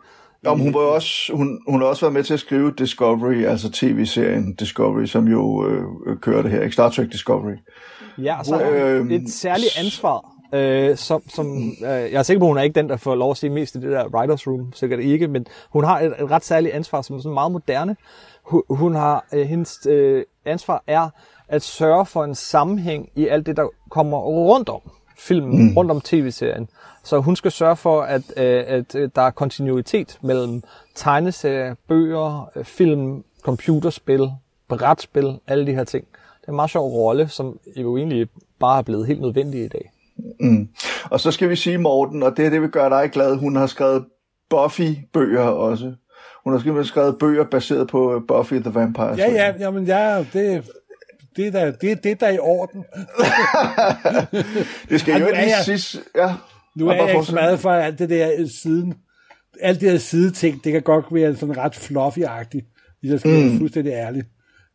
[0.47, 3.45] Om hun, var jo også, hun, hun har også været med til at skrive Discovery,
[3.45, 6.73] altså tv-serien Discovery, som jo øh, øh, kørte her, ikke?
[6.73, 7.55] Star Trek Discovery.
[8.19, 12.41] Ja, og så har Øhm, et særligt ansvar, øh, som, som øh, jeg er sikker
[12.41, 14.47] på, hun er ikke den, der får lov at sige mest i det der writers
[14.47, 17.53] room, sikkert ikke, men hun har et, et ret særligt ansvar, som er sådan meget
[17.53, 17.97] moderne.
[18.43, 21.09] Hun, hun har, øh, hendes øh, ansvar er
[21.49, 24.81] at sørge for en sammenhæng i alt det, der kommer rundt om
[25.25, 25.77] filmen, mm.
[25.77, 26.69] rundt om tv-serien.
[27.05, 30.63] Så hun skal sørge for, at, øh, at øh, der er kontinuitet mellem
[30.95, 34.31] tegneserier, bøger, øh, film, computerspil,
[34.69, 36.05] brætspil, alle de her ting.
[36.41, 38.29] Det er en meget sjov rolle, som jo egentlig
[38.61, 39.91] bare er blevet helt nødvendig i dag.
[40.41, 40.69] Mm.
[41.11, 43.57] Og så skal vi sige, Morten, og det er det, vi gør dig glad, hun
[43.57, 44.05] har skrevet
[44.51, 45.93] Buffy-bøger også.
[46.45, 50.65] Hun har skrevet bøger baseret på øh, Buffy the Vampire Ja, ja, jamen, ja, det,
[51.37, 52.85] det, er der, det, det er der i orden.
[54.91, 55.97] Det skal jo ikke er lige jeg- sidst...
[56.17, 56.35] Ja.
[56.77, 58.95] Nu er bare jeg ikke så meget for alt det der siden.
[59.61, 63.51] Alt det der sideting, det kan godt være sådan ret fluffy-agtigt, hvis jeg skal mm.
[63.51, 64.25] være fuldstændig ærlig.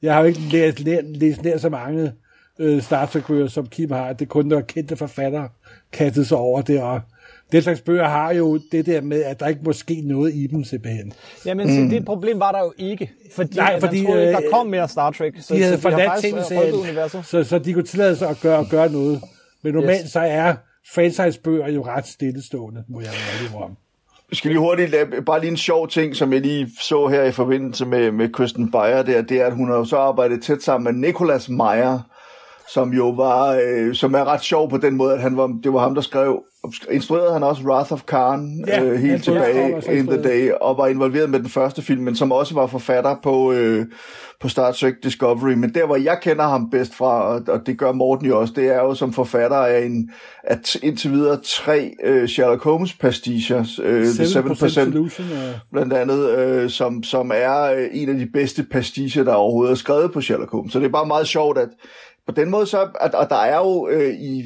[0.02, 2.12] Jeg har jo ikke læst, læst, læst nær så mange
[2.60, 4.14] øh, Star Trek-bøger, som Kim har.
[4.14, 5.50] Det er kun, der kendte forfattere
[5.92, 7.02] kastet sig over det, og
[7.52, 10.48] den slags bøger har jo det der med, at der ikke må ske noget i
[10.48, 11.14] dem simpelthen.
[11.46, 11.90] Jamen, mm.
[11.90, 14.68] det problem var der jo ikke, fordi, Nej, fordi, man troede, ikke, der øh, kom
[14.68, 15.34] mere Star Trek.
[15.42, 17.26] Så, de havde så forladt tv-serien, universet.
[17.26, 19.22] så, så de kunne tillade sig at gøre, at gøre noget.
[19.64, 20.12] Men normalt Yes.
[20.12, 20.54] så er
[20.94, 23.10] franchise-bøger jo ret stillestående, må jeg
[23.52, 23.78] være om.
[24.30, 27.24] Vi skal lige hurtigt lave, bare lige en sjov ting, som jeg lige så her
[27.24, 30.44] i forbindelse med, med Kristen Beyer der, det er, at hun har jo så arbejdet
[30.44, 32.00] tæt sammen med Nicolas Meyer,
[32.74, 35.74] som jo var, øh, som er ret sjov på den måde, at han var, det
[35.74, 36.44] var ham, der skrev,
[36.92, 40.88] instruerede han også Wrath of Khan Ja, øh, helt tilbage in the day, og var
[40.88, 43.86] involveret med den første film, men som også var forfatter på, øh,
[44.42, 45.54] på Star Trek Discovery.
[45.54, 48.54] Men der, hvor jeg kender ham bedst fra, og, og det gør Morten jo også,
[48.56, 50.10] det er jo som forfatter af en,
[50.44, 55.60] at indtil videre tre øh, Sherlock Holmes pastiches, øh, The 7% Solution og...
[55.72, 59.76] blandt andet, øh, som, som er øh, en af de bedste pasticher, der overhovedet er
[59.76, 60.74] skrevet på Sherlock Holmes.
[60.74, 61.70] Så det er bare meget sjovt, at
[62.28, 64.44] på den måde så, at, at der er jo øh, i,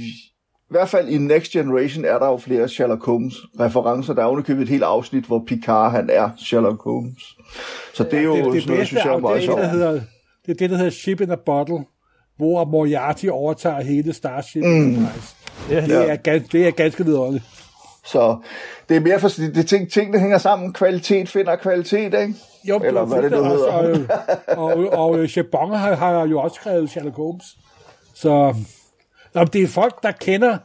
[0.74, 4.14] i hvert fald i Next Generation er der jo flere Sherlock Holmes referencer.
[4.14, 7.24] Der er underkøbet et helt afsnit, hvor Picard han er Sherlock Holmes.
[7.94, 9.62] Så det er jo det, det sådan noget, synes jeg er meget det, sjovt.
[9.62, 9.92] der hedder,
[10.46, 11.86] det er det, der hedder Ship in a Bottle,
[12.38, 14.72] hvor Moriarty overtager hele Starship mm.
[14.72, 15.36] Enterprise.
[15.70, 15.82] Ja.
[15.82, 17.44] Det, er, gan- det er ganske vidunderligt.
[18.06, 18.38] Så
[18.90, 20.74] det er mere for, det er ting, ting, der hænger sammen.
[20.74, 22.34] Kvalitet finder kvalitet, ikke?
[22.64, 24.06] Jo, Eller hvad er det, det fuldstændig hedder?
[24.06, 27.46] også, Og, og, og, og Chabon har, har jo også skrevet Sherlock Holmes.
[28.14, 28.56] Så
[29.36, 30.58] Nå, det er folk, der kender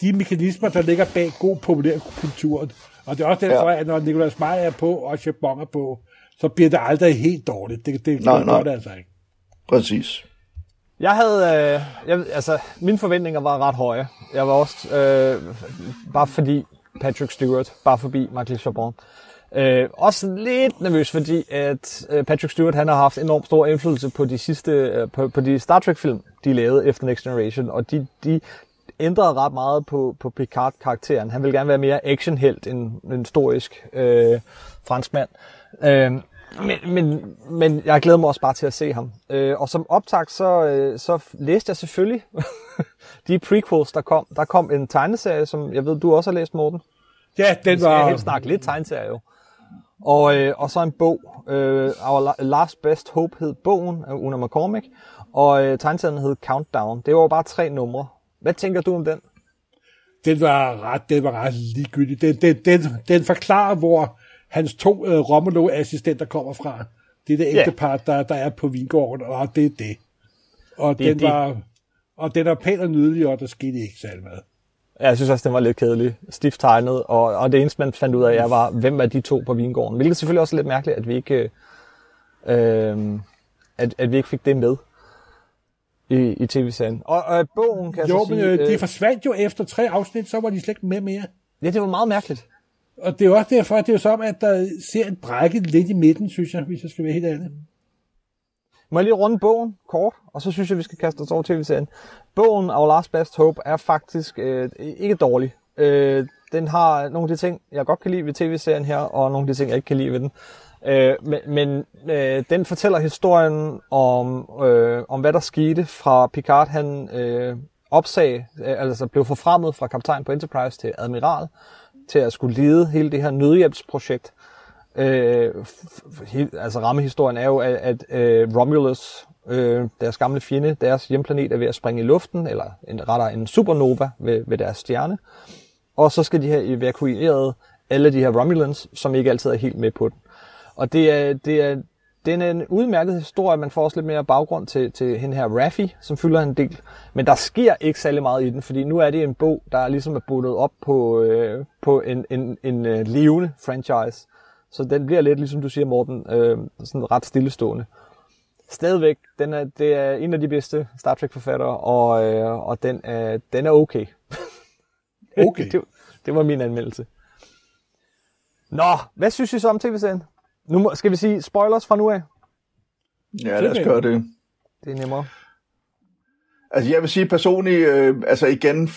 [0.00, 2.68] de mekanismer, der ligger bag god populærkultur.
[3.06, 3.80] Og det er også derfor, ja.
[3.80, 5.98] at når Nicolas Meyer er på, og Chabon er på,
[6.40, 7.86] så bliver det aldrig helt dårligt.
[7.86, 8.56] Det, det, Nej, det nej.
[8.56, 9.10] gør det altså ikke.
[9.68, 10.24] Præcis.
[11.00, 14.08] Jeg havde, øh, jeg, altså, mine forventninger var ret høje.
[14.34, 15.42] Jeg var også, øh,
[16.12, 16.64] bare fordi
[17.00, 18.94] Patrick Stewart, bare forbi Michael Chabon.
[19.54, 24.10] Øh, også lidt nervøs, fordi at øh, Patrick Stewart han har haft enormt stor indflydelse
[24.10, 27.70] på de sidste, øh, på, på de Star Trek film, de lavede efter Next Generation,
[27.70, 28.40] og de, de
[29.00, 31.30] ændrede ret meget på, på Picard-karakteren.
[31.30, 34.40] Han ville gerne være mere actionhelt end en historisk øh,
[34.84, 35.28] franskmand.
[35.82, 36.12] Øh,
[36.62, 39.12] men, men, men jeg glæder mig også bare til at se ham.
[39.30, 42.24] Øh, og som optag, så, øh, så læste jeg selvfølgelig
[43.28, 44.26] de prequels, der kom.
[44.36, 46.80] Der kom en tegneserie, som jeg ved, du også har læst, Morten.
[47.38, 48.08] Ja, den Vi skal var...
[48.08, 49.20] helst snakke lidt tegneserie jo.
[50.02, 51.20] Og, øh, og så en bog.
[51.48, 54.86] Øh, Our La- Last Best Hope hed bogen af Una McCormick.
[55.32, 57.02] Og øh, tegneserien hed Countdown.
[57.06, 58.06] Det var jo bare tre numre.
[58.40, 59.20] Hvad tænker du om den?
[60.24, 62.20] den var ret, den var ret ligegyldig.
[62.20, 66.84] Den, den, den, den forklarer, hvor hans to uh, Romulo-assistenter kommer fra.
[67.26, 67.58] Det er det Ja.
[67.60, 69.96] ægtepar, der, der er på vingården, og det er det.
[70.78, 71.56] Og, Det- den det- var,
[72.16, 74.40] og den er pæn og nydelig, og der skete ikke særlig meget.
[75.00, 76.16] Ja, jeg synes også, den var lidt kedelig.
[76.30, 79.20] Stift tegnet, og, og det eneste, man fandt ud af, er, var, hvem er de
[79.20, 79.96] to på vingården.
[79.96, 81.50] Hvilket selvfølgelig også er lidt mærkeligt, at vi ikke,
[82.46, 83.18] øh,
[83.78, 84.76] at, at vi ikke fik det med
[86.08, 87.02] i, i tv-serien.
[87.04, 88.50] Og, og bogen, kan jeg Jo, så men sige...
[88.50, 91.22] øh, de øh, forsvandt jo efter tre afsnit, så var de slet ikke med mere.
[91.62, 92.46] ja, det var meget mærkeligt.
[92.96, 95.16] Og det er jo også derfor, at det er jo som, at der ser en
[95.16, 97.50] brække lidt i midten, synes jeg, hvis jeg skal være helt ærlig.
[98.90, 101.42] Må jeg lige runde bogen kort, og så synes jeg, vi skal kaste os over
[101.42, 101.88] tv-serien.
[102.34, 105.54] Bogen Our Last Best Hope er faktisk øh, ikke dårlig.
[105.76, 109.30] Øh, den har nogle af de ting, jeg godt kan lide ved tv-serien her, og
[109.30, 110.30] nogle af de ting, jeg ikke kan lide ved den.
[110.86, 116.68] Øh, men men øh, den fortæller historien om, øh, om, hvad der skete fra Picard,
[116.68, 117.56] han øh,
[117.90, 121.48] opsag, øh, altså blev forfremmet fra kaptajn på Enterprise til admiral,
[122.08, 124.32] til at skulle lede hele det her nødhjælpsprojekt.
[124.96, 125.54] Øh,
[126.22, 131.52] he- altså rammehistorien er jo, at, at øh, Romulus, øh, deres gamle fjende, deres hjemplanet
[131.52, 135.18] er ved at springe i luften, eller en, rettere en supernova ved, ved deres stjerne.
[135.96, 137.54] Og så skal de have evakueret
[137.90, 140.18] alle de her Romulans, som ikke altid er helt med på den.
[140.76, 141.76] Og det er, det er,
[142.26, 145.48] den er en udmærket historie, man får også lidt mere baggrund til, til hende her
[145.48, 146.80] Raffi, som fylder en del.
[147.14, 149.88] Men der sker ikke særlig meget i den, fordi nu er det en bog, der
[149.88, 154.26] ligesom er bundet op på, øh, på en, en, en øh, levende franchise.
[154.70, 157.84] Så den bliver lidt, ligesom du siger, Morten, øh, sådan ret stillestående.
[158.70, 163.00] Stadigvæk, den er, det er en af de bedste Star Trek-forfattere, og, øh, og den,
[163.04, 164.06] er, den er okay.
[165.38, 165.70] Okay.
[165.70, 165.82] det,
[166.26, 167.06] det var min anmeldelse.
[168.70, 170.22] Nå, hvad synes I så om tv-serien?
[170.68, 172.22] Nu må, skal vi sige spoilers fra nu af.
[173.44, 174.24] Ja, lad os gøre det.
[174.84, 175.26] Det er nemmere.
[176.70, 178.88] Altså, jeg vil sige personligt, øh, altså igen,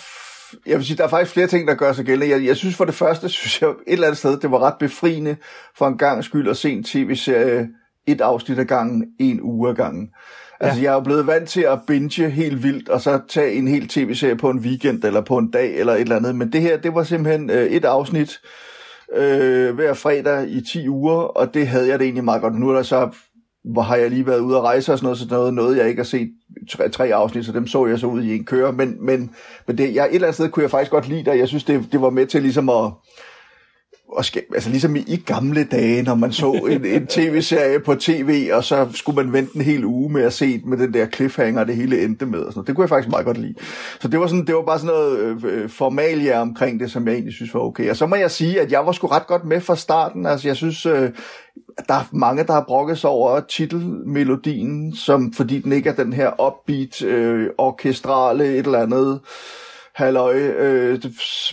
[0.66, 2.36] jeg vil sige, der er faktisk flere ting, der gør sig gældende.
[2.36, 4.78] Jeg, jeg synes for det første, synes jeg et eller andet sted, det var ret
[4.80, 5.36] befriende
[5.78, 7.68] for en gang skyld at se en tv-serie
[8.08, 10.10] et afsnit ad gangen, en uge ad gangen.
[10.60, 13.68] Altså, jeg er jo blevet vant til at binge helt vildt, og så tage en
[13.68, 16.36] hel tv-serie på en weekend, eller på en dag, eller et eller andet.
[16.36, 18.40] Men det her, det var simpelthen øh, et afsnit
[19.16, 22.60] øh, hver fredag i 10 uger, og det havde jeg det egentlig meget godt.
[22.60, 23.10] Nu er der så,
[23.64, 25.88] hvor har jeg lige været ude at rejse og sådan noget, så noget, noget jeg
[25.90, 26.30] ikke har set
[26.70, 28.74] tre, tre afsnit, så dem så jeg så ud i en køre.
[28.74, 29.32] Men, men,
[29.68, 31.48] men det, jeg, et eller andet sted kunne jeg faktisk godt lide det, og jeg
[31.48, 32.92] synes, det, det var med til ligesom at,
[34.12, 37.96] og skal, altså ligesom i, i gamle dage, når man så en, en tv-serie på
[37.96, 40.94] tv, og så skulle man vente en hel uge med at se den med den
[40.94, 42.40] der cliffhanger, det hele endte med.
[42.40, 42.68] Og sådan noget.
[42.68, 43.54] Det kunne jeg faktisk meget godt lide.
[44.00, 47.08] Så det var, sådan, det var bare sådan noget øh, øh formalia omkring det, som
[47.08, 47.90] jeg egentlig synes var okay.
[47.90, 50.26] Og så må jeg sige, at jeg var sgu ret godt med fra starten.
[50.26, 51.10] Altså jeg synes, øh,
[51.88, 56.14] der er mange, der har brokket sig over titelmelodien, som, fordi den ikke er den
[56.14, 59.20] her upbeat, øh, orkestrale, et eller andet
[60.00, 61.00] halløj, øh,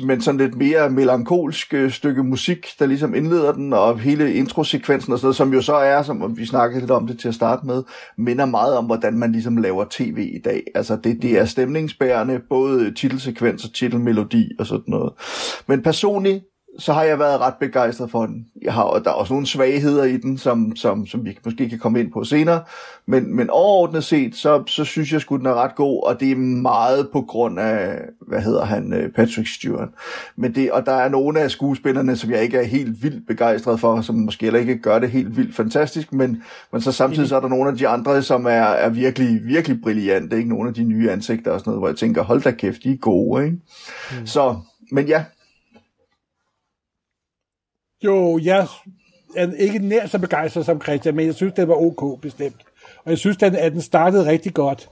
[0.05, 5.13] men sådan lidt mere melankolsk øh, stykke musik, der ligesom indleder den, og hele introsekvensen
[5.13, 7.35] og sådan noget, som jo så er, som vi snakkede lidt om det til at
[7.35, 7.83] starte med,
[8.19, 10.63] minder meget om, hvordan man ligesom laver tv i dag.
[10.75, 15.13] Altså det, det er stemningsbærende, både titelsekvens og titelmelodi og sådan noget.
[15.67, 16.45] Men personligt,
[16.79, 18.47] så har jeg været ret begejstret for den.
[18.63, 21.69] Jeg har, og der er også nogle svagheder i den, som, som, som vi måske
[21.69, 22.63] kan komme ind på senere.
[23.07, 26.31] Men, men overordnet set, så, så synes jeg sgu, den er ret god, og det
[26.31, 29.89] er meget på grund af, hvad hedder han, øh, Patrick Stewart.
[30.37, 33.81] Men det, og der er nogle af skuespillerne, som jeg ikke er helt vildt begejstret
[33.81, 37.37] for, som måske heller ikke gør det helt vildt fantastisk, men, men så samtidig så
[37.37, 40.49] er der nogle af de andre, som er, er virkelig, virkelig brillante, ikke?
[40.49, 42.93] Nogle af de nye ansigter og sådan noget, hvor jeg tænker, hold da kæft, de
[42.93, 43.57] er gode, ikke?
[44.21, 44.27] Mm.
[44.27, 44.57] Så,
[44.93, 45.25] men ja,
[48.05, 48.67] jo, jeg
[49.37, 52.63] er ikke nær så begejstret som Christian, men jeg synes, det var ok bestemt.
[53.05, 54.89] Og jeg synes, at den startede rigtig godt.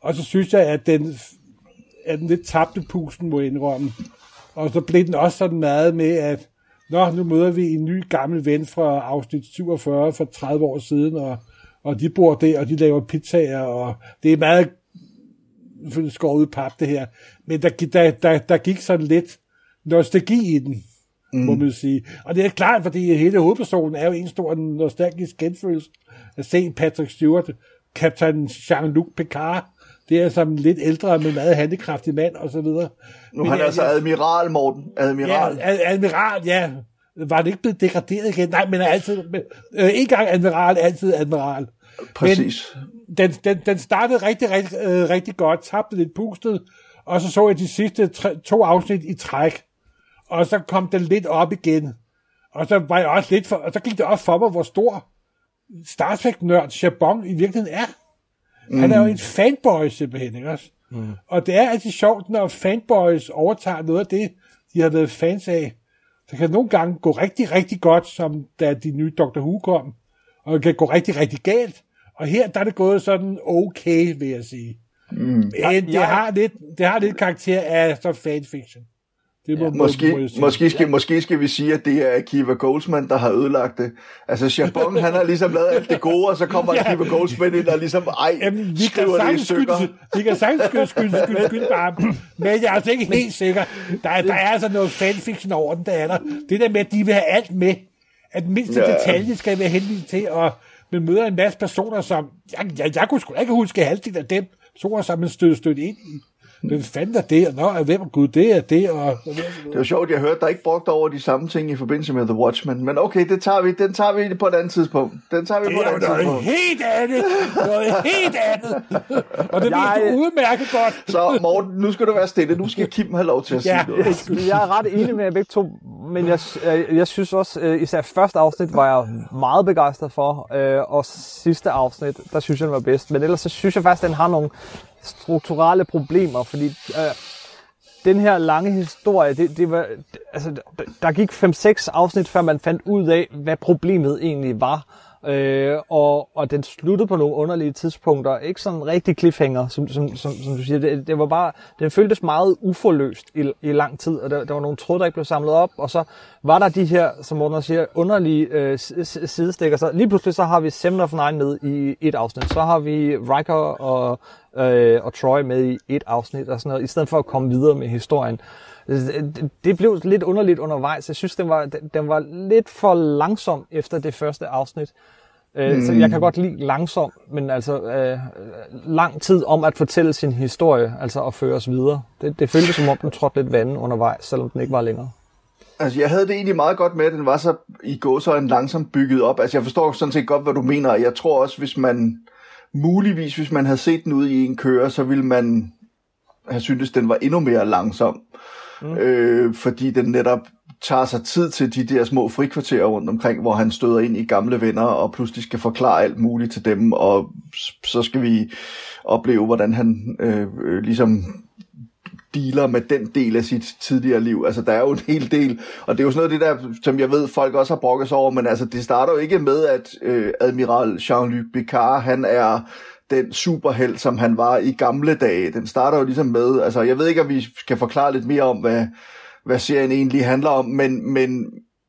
[0.00, 1.18] Og så synes jeg, at den,
[2.06, 3.92] at den lidt tabte pusten, må jeg indrømme.
[4.54, 6.48] Og så blev den også sådan meget med, at
[6.90, 11.16] Nå, nu møder vi en ny gammel ven fra afsnit 47 for 30 år siden,
[11.16, 11.36] og,
[11.82, 14.70] og de bor der, og de laver pizzaer, og det er meget
[16.08, 17.06] skåret ud pap, det her.
[17.46, 19.38] Men der, der, der, der gik sådan lidt
[19.84, 20.84] nostalgi i den,
[21.32, 21.40] mm.
[21.40, 22.04] må man sige.
[22.24, 25.90] Og det er klart, fordi hele hovedpersonen er jo en stor nostalgisk genfølelse
[26.36, 27.50] at se Patrick Stewart,
[27.94, 29.64] kaptajn Jean-Luc Picard,
[30.08, 32.88] det er som en lidt ældre, men meget handikraftig mand, og så videre.
[33.34, 34.84] nu Men er han altså jeg- admiral, Morten.
[34.96, 35.56] Admiral.
[35.56, 36.70] Ja, ad- admiral, ja.
[37.16, 38.48] Var det ikke blevet degraderet igen?
[38.48, 39.40] Nej, men er altid, men,
[39.74, 41.66] øh, en gang admiral, altid admiral.
[42.14, 42.66] Præcis.
[43.08, 46.60] Men den, den, den startede rigtig, rigtig, øh, rigtig godt, tabte lidt pustet,
[47.06, 49.62] og så så jeg de sidste tre, to afsnit i træk,
[50.28, 51.94] og så kom den lidt op igen.
[52.54, 54.62] Og så var jeg også lidt for, og så gik det op for mig, hvor
[54.62, 55.06] stor
[55.86, 57.86] Star Trek-nørd Chabon i virkeligheden er.
[58.70, 58.78] Mm.
[58.80, 60.70] Han er jo en fanboy simpelthen, ikke også?
[60.90, 61.12] Mm.
[61.28, 64.32] Og det er altid sjovt, når fanboys overtager noget af det,
[64.74, 65.72] de har været fans af.
[66.28, 69.58] Så kan det nogle gange gå rigtig, rigtig godt, som da de nye Doctor Who
[69.58, 69.94] kom.
[70.44, 71.82] Og det kan gå rigtig, rigtig galt.
[72.14, 74.78] Og her der er det gået sådan okay, vil jeg sige.
[75.12, 75.18] Mm.
[75.18, 78.84] Men det, jeg- har lidt, det har lidt karakter af så fanfiction.
[79.48, 83.08] Det må, ja, Måske, måske, skal, måske skal vi sige, at det er Akiva Goldsman,
[83.08, 83.92] der har ødelagt det.
[84.28, 86.80] Altså, Chabon, han har ligesom lavet alt det gode, og så kommer Ja.
[86.80, 89.74] Akiva Goldsman ind og ligesom, ej, Jamen, vi kan skriver det i stykker.
[90.16, 92.16] vi kan sagtens skylde, skylde, skylde på ham.
[92.36, 93.64] Men jeg er altså ikke helt sikker.
[94.02, 96.18] Der er, der er altså noget fanfiction over den, der er der.
[96.48, 97.74] Det der med, at de vil have alt med.
[98.32, 98.90] At mindste Ja.
[98.90, 98.96] ja.
[98.98, 100.50] detalje skal være henvist til, og
[100.92, 102.26] man møder en masse personer, som...
[102.52, 105.78] Jeg, jeg, jeg kunne sgu ikke huske halvdelen af dem, personer, som man stødte stødt
[105.78, 106.20] ind i.
[106.62, 107.48] Hvem fanden er det?
[107.48, 109.18] Og nå, hvem er gud, det er det, og...
[109.24, 112.26] Det var sjovt, jeg hørte, der ikke brugt over de samme ting i forbindelse med
[112.26, 112.84] The Watchmen.
[112.84, 115.14] Men okay, det tager vi, den tager vi på et andet tidspunkt.
[115.30, 116.44] Den tager vi det på et er andet noget tidspunkt.
[116.44, 117.24] helt andet.
[117.56, 118.82] Noget helt andet.
[119.52, 121.04] Og det Jeg- ved du udmærket godt.
[121.10, 122.54] Så Morten, nu skal du være stille.
[122.56, 123.84] Nu skal Kim have lov til at sige Ja.
[123.88, 124.46] noget.
[124.48, 125.68] jeg er ret enig med jer begge to,
[126.12, 130.54] men jeg, jeg, jeg synes også, øh, især første afsnit var jeg meget begejstret for,
[130.54, 133.10] øh, og sidste afsnit, der synes jeg, den var bedst.
[133.10, 134.48] Men ellers så synes jeg faktisk, den har nogle
[135.02, 137.14] strukturelle problemer, fordi øh,
[138.04, 142.42] den her lange historie, det, det var, det, altså, der, der gik 5-6 afsnit, før
[142.42, 144.86] man fandt ud af, hvad problemet egentlig var.
[145.26, 148.38] Øh, og, og den sluttede på nogle underlige tidspunkter.
[148.38, 150.78] Ikke sådan en rigtig cliffhanger, som, som, som, som du siger.
[150.78, 154.54] Det, det var bare, den føltes meget uforløst i, i lang tid, og der, der
[154.54, 156.04] var nogle tråd, der ikke blev samlet op, og så
[156.42, 159.76] var der de her, som Morten siger, underlige øh, sidestikker.
[159.76, 162.52] Så lige pludselig så har vi Seven of Nine med i et afsnit.
[162.52, 164.18] Så har vi Riker og,
[164.56, 167.48] øh, og Troy med i et afsnit, og sådan noget, i stedet for at komme
[167.48, 168.40] videre med historien.
[168.86, 171.08] Det- Det blev lidt underligt undervejs.
[171.08, 174.92] Jeg synes, den var, den- den var lidt for langsom efter det første afsnit.
[175.54, 175.82] Mm.
[175.86, 178.18] Så jeg kan godt lide langsom, men altså øh,
[178.86, 182.02] lang tid om at fortælle sin historie, altså at føre os videre.
[182.20, 185.10] Det, det føltes som om, den trådte lidt vand undervejs, selvom den ikke var længere.
[185.80, 188.92] Altså, jeg havde det egentlig meget godt med, at den var så i gåsøjne langsomt
[188.92, 189.40] bygget op.
[189.40, 190.94] Altså, jeg forstår sådan set godt, hvad du mener.
[190.94, 192.18] Jeg tror også, hvis man
[192.74, 195.72] muligvis, hvis man havde set den ude i en køre, så ville man
[196.48, 198.20] have syntes, den var endnu mere langsom.
[198.82, 198.96] Mm.
[198.96, 200.40] Øh, fordi den netop
[200.82, 204.24] tager sig tid til de der små frikvarterer rundt omkring, hvor han støder ind i
[204.24, 207.30] gamle venner, og pludselig skal forklare alt muligt til dem, og
[207.84, 208.50] så skal vi
[209.04, 211.24] opleve, hvordan han øh, øh, ligesom
[212.38, 214.44] dealer med den del af sit tidligere liv.
[214.46, 216.64] Altså, der er jo en hel del, og det er jo sådan noget af det
[216.64, 219.18] der, som jeg ved, folk også har brokket sig over, men altså, det starter jo
[219.18, 222.60] ikke med, at øh, Admiral Jean-Luc Picard, han er
[223.10, 225.52] den superheld, som han var i gamle dage.
[225.52, 228.42] Den starter jo ligesom med, altså, jeg ved ikke, om vi skal forklare lidt mere
[228.42, 228.86] om, hvad,
[229.46, 231.46] hvad serien egentlig handler om, men, men,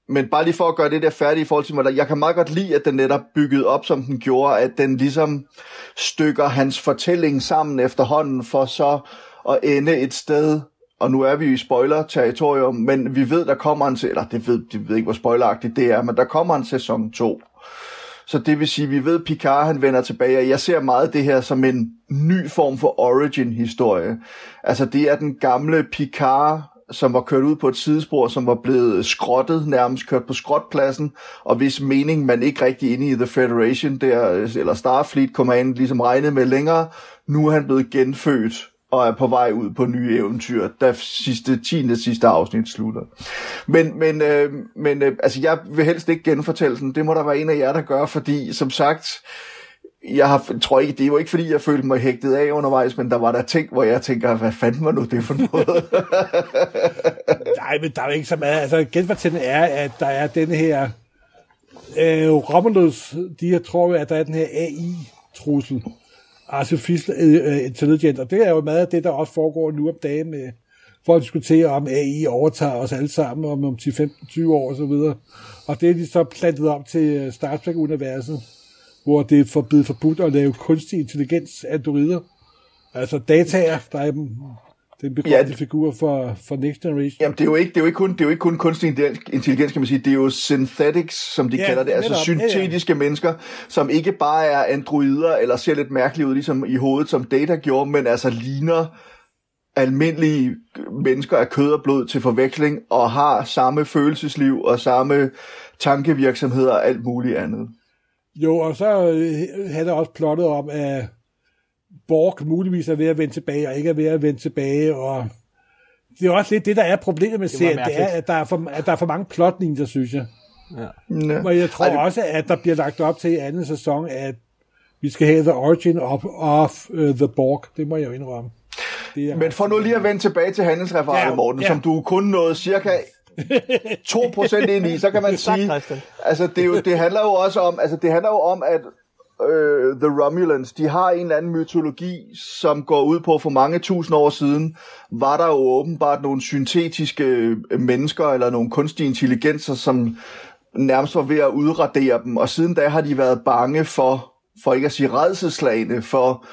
[0.09, 2.17] men bare lige for at gøre det der færdigt i forhold til mig, jeg kan
[2.17, 5.45] meget godt lide, at den netop byggede op, som den gjorde, at den ligesom
[5.97, 8.99] stykker hans fortælling sammen efterhånden, for så
[9.49, 10.61] at ende et sted,
[10.99, 14.47] og nu er vi i spoiler-territorium, men vi ved, der kommer en, sæson, eller det
[14.47, 17.41] ved, det ved ikke, hvor spoileragtigt det er, men der kommer en sæson 2.
[18.27, 21.23] Så det vil sige, vi ved, Picard han vender tilbage, og jeg ser meget det
[21.23, 24.17] her som en ny form for origin-historie.
[24.63, 28.55] Altså det er den gamle Picard, som var kørt ud på et sidespor, som var
[28.63, 31.11] blevet skrottet, nærmest kørt på skrotpladsen,
[31.43, 35.99] og hvis mening man ikke rigtig inde i The Federation der, eller Starfleet Command ligesom
[35.99, 36.87] regnede med længere,
[37.27, 41.63] nu er han blevet genfødt og er på vej ud på nye eventyr, da sidste,
[41.63, 41.95] 10.
[41.95, 43.01] sidste afsnit slutter.
[43.67, 46.95] Men, men, øh, men øh, altså, jeg vil helst ikke genfortælle den.
[46.95, 49.07] Det må der være en af jer, der gør, fordi som sagt,
[50.07, 53.11] jeg har, tror ikke, det var ikke fordi, jeg følte mig hægtet af undervejs, men
[53.11, 55.85] der var der ting, hvor jeg tænker, hvad fanden var nu det for noget?
[57.61, 58.59] Nej, men der er ikke så meget.
[58.59, 60.89] Altså, genfortællingen er, øh, at der er den her...
[61.97, 65.83] Øh, Romulus, de her tror jo, at der er den her AI-trussel.
[66.49, 68.21] Artificial øh, øh Intelligence.
[68.21, 70.51] Og det er jo meget af det, der også foregår nu om dagen med
[71.05, 74.85] for at diskutere, om AI overtager os alle sammen om, om 10-15-20 år og så
[74.85, 75.15] videre.
[75.67, 78.39] Og det er de så plantet op til øh, Star Trek-universet,
[79.03, 82.19] hvor det er for, blevet forbudt at lave kunstig intelligens androider.
[82.93, 84.11] Altså dataer, der er
[85.01, 87.17] den berømte Ja, figur for, for Next Generation.
[87.21, 88.57] Jamen, det er jo ikke, det er jo ikke, kun, det er jo ikke kun
[88.57, 88.89] kunstig
[89.33, 89.97] intelligens, kan man sige.
[89.97, 91.91] Det er jo synthetics, som de Ja, kalder det.
[91.91, 92.39] Altså netop.
[92.39, 92.49] Ja, ja.
[92.49, 93.33] syntetiske mennesker,
[93.67, 97.55] som ikke bare er androider, eller ser lidt mærkeligt ud, ligesom i hovedet, som Data
[97.55, 98.85] gjorde, men altså ligner
[99.75, 100.55] almindelige
[101.03, 105.31] mennesker af kød og blod til forveksling, og har samme følelsesliv, og samme
[105.79, 107.67] tankevirksomhed og alt muligt andet.
[108.35, 111.05] Jo, og så øh, havde der også plottet om, at
[112.07, 115.27] Borg muligvis er ved at vende tilbage, og ikke er ved at vende tilbage, og
[116.19, 118.43] det er også lidt det, der er problemet med serien, det er, at der er
[118.43, 120.25] for, at der er for mange plotlinjer, synes jeg.
[120.77, 121.41] Ja.
[121.45, 124.09] Og jeg tror Ej, det- også, at der bliver lagt op til i anden sæson,
[124.09, 124.35] at
[125.01, 127.63] vi skal have The Origin of, of uh, the Borg.
[127.77, 128.49] Det må jeg jo indrømme.
[129.15, 131.67] Det er Men for nu lige at vende tilbage til handelsreferatet, Ja, ja, Morten, ja.
[131.67, 131.73] ja.
[131.73, 132.89] som du kun nåede cirka
[134.09, 135.71] 2% ind i, så kan man sige,
[136.25, 138.81] altså det, er jo, det handler jo også om, altså det handler jo om, at
[139.47, 143.79] øh, The Romulans, de har en eller anden mytologi, som går ud på, for mange
[143.79, 144.75] tusind år siden,
[145.11, 150.17] var der jo åbenbart nogle syntetiske øh, mennesker, eller nogle kunstige intelligenser, som
[150.75, 154.33] nærmest var ved at udradere dem, og siden da har de været bange for,
[154.63, 156.45] for ikke at sige redselslagende, for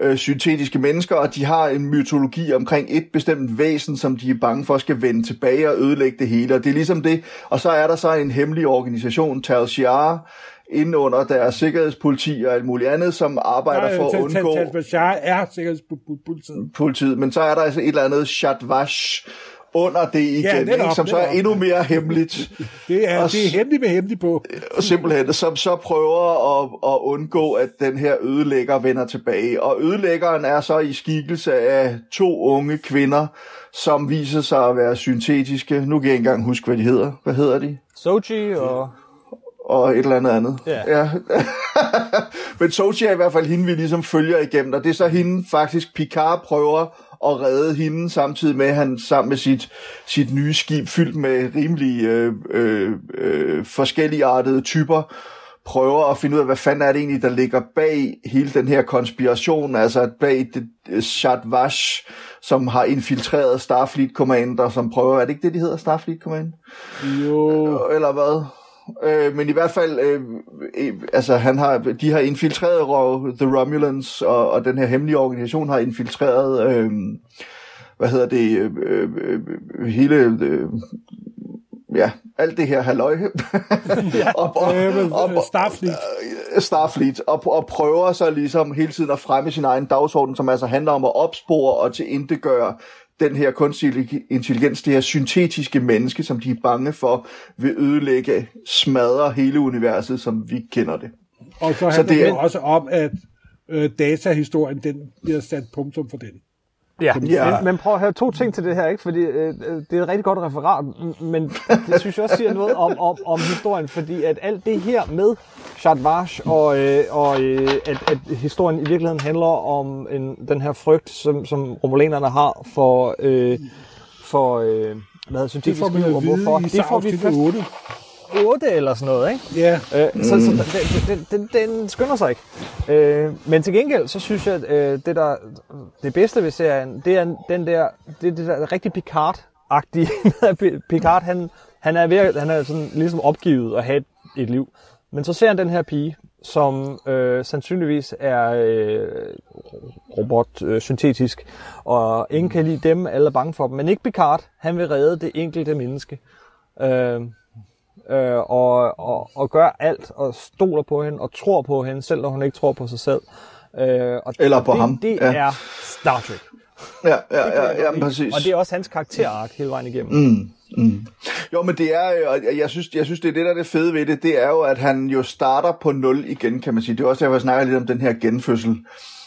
[0.00, 4.34] øh, syntetiske mennesker, og de har en mytologi omkring et bestemt væsen, som de er
[4.40, 7.24] bange for skal vende tilbage og ødelægge det hele, og det er ligesom det.
[7.50, 10.30] Og så er der så en hemmelig organisation, Tal Shiar,
[10.70, 14.54] inde under deres sikkerhedspoliti og alt muligt andet, som arbejder for at undgå
[14.90, 16.70] Tal er sikkerhedspolitiet.
[16.74, 19.26] politiet, men så er der altså et eller andet Shatvash
[19.74, 22.50] under det igen, Ja, netop, ikke, som så er endnu mere hemmeligt.
[22.88, 24.44] Det er, Og det er hemmeligt med hemmeligt på.
[24.76, 29.62] Og simpelthen, som så prøver at, at undgå, at den her ødelægger vender tilbage.
[29.62, 33.26] Og ødelæggeren er så i skikkelse af to unge kvinder,
[33.72, 35.80] som viser sig at være syntetiske.
[35.86, 37.12] Nu kan jeg ikke engang huske, hvad de hedder.
[37.24, 37.78] Hvad hedder de?
[37.96, 38.88] Sochi og...
[39.64, 40.58] og et eller andet andet.
[40.66, 40.98] Ja.
[40.98, 41.10] ja.
[42.60, 45.08] Men Sochi er i hvert fald hende, vi ligesom følger igennem, og det er så
[45.08, 46.80] hende faktisk, Picard prøver
[47.26, 49.68] at redde hende, samtidig med, at han sammen med sit,
[50.06, 55.14] sit nye skib, fyldt med rimelig øh, øh, øh, forskelligartede typer,
[55.64, 58.68] prøver at finde ud af, hvad fanden er det egentlig, der ligger bag hele den
[58.68, 62.08] her konspiration, altså bag det, det Shadvash,
[62.42, 66.52] som har infiltreret Starfleet Commander, som prøver, er det ikke det, de hedder, Starfleet Command?
[67.04, 67.88] Jo.
[67.88, 68.44] Eller hvad?
[69.02, 70.20] Øh, men i hvert fald, øh,
[70.78, 75.68] øh, altså han har, de har infiltreret The Romulans, og, og den her hemmelige organisation
[75.68, 76.90] har infiltreret, øh,
[77.98, 79.08] hvad hedder det, øh, øh,
[79.78, 80.68] øh, hele, øh,
[81.94, 83.16] ja, alt det her halløj.
[84.36, 85.96] og, og, Øh, men, og, øh, Starfleet.
[86.58, 90.66] Starfleet, og, og prøver så ligesom hele tiden at fremme sin egen dagsorden, som altså
[90.66, 92.74] handler om at opspore og tilintetgøre
[93.20, 97.26] den her kunstig intelligens, det her syntetiske menneske, som de er bange for,
[97.58, 101.10] vil ødelægge, smadre hele universet, som vi kender det.
[101.60, 103.10] Og så Så handler det det er- jo også om, at
[103.70, 106.30] øh, datahistorien, den bliver sat punktum for den.
[107.02, 107.56] Ja, Ja.
[107.56, 109.02] Men, men prøv at have to ting til det her, ikke?
[109.02, 110.84] Fordi øh, øh, det er et rigtig godt referat,
[111.20, 111.48] men
[111.86, 115.02] det synes jeg også siger noget om, om, om historien, fordi at alt det her
[115.12, 115.34] med
[115.78, 120.72] Shadvash, og, øh, og øh, at, at historien i virkeligheden handler om en, den her
[120.72, 123.58] frygt, som, som romulanerne har for, øh,
[124.24, 124.94] for øh, hvad
[125.30, 126.58] hedder Det syntetisk liv, jo og at vide hvorfor.
[126.60, 127.64] i Det får vi først 8.
[128.46, 129.44] 8 eller sådan noget, ikke?
[129.56, 130.64] Ja, Øh, så så
[131.08, 132.42] den, den, den, den skynder sig ikke.
[132.88, 135.36] Øh, men til gengæld, så synes jeg, at øh, det, der,
[136.02, 137.88] det bedste ved serien, det er den der,
[138.20, 140.10] det, det der rigtig Picard-agtige.
[140.90, 144.04] Picard, han, han er, ved, han er sådan ligesom opgivet at have et,
[144.36, 144.68] et liv.
[145.10, 149.08] Men så ser han den her pige, som øh, sandsynligvis er øh,
[150.18, 151.46] robot, øh, syntetisk,
[151.84, 153.76] og ingen kan lide dem, alle er bange for dem.
[153.76, 156.18] Men ikke Picard, han vil redde det enkelte menneske.
[156.80, 157.20] Øh,
[158.10, 162.20] øh, og, og, og gør alt, og stoler på hende, og tror på hende, selv
[162.20, 163.20] når hun ikke tror på sig selv.
[163.78, 165.32] Øh, og Eller på det, ham, Det ja.
[165.32, 165.50] er
[165.82, 166.40] Star Trek.
[167.04, 168.34] Ja, ja, ja, ja, præcis.
[168.34, 170.12] Og det er også hans karakterark hele vejen igennem.
[170.76, 171.06] Mm.
[171.52, 173.54] Jo, men det er, øh, og jeg synes, jeg synes, det er det, der er
[173.54, 176.74] det fede ved det, det er jo, at han jo starter på 0 igen, kan
[176.74, 176.96] man sige.
[176.96, 178.76] Det er også derfor, jeg snakker lidt om den her genfødsel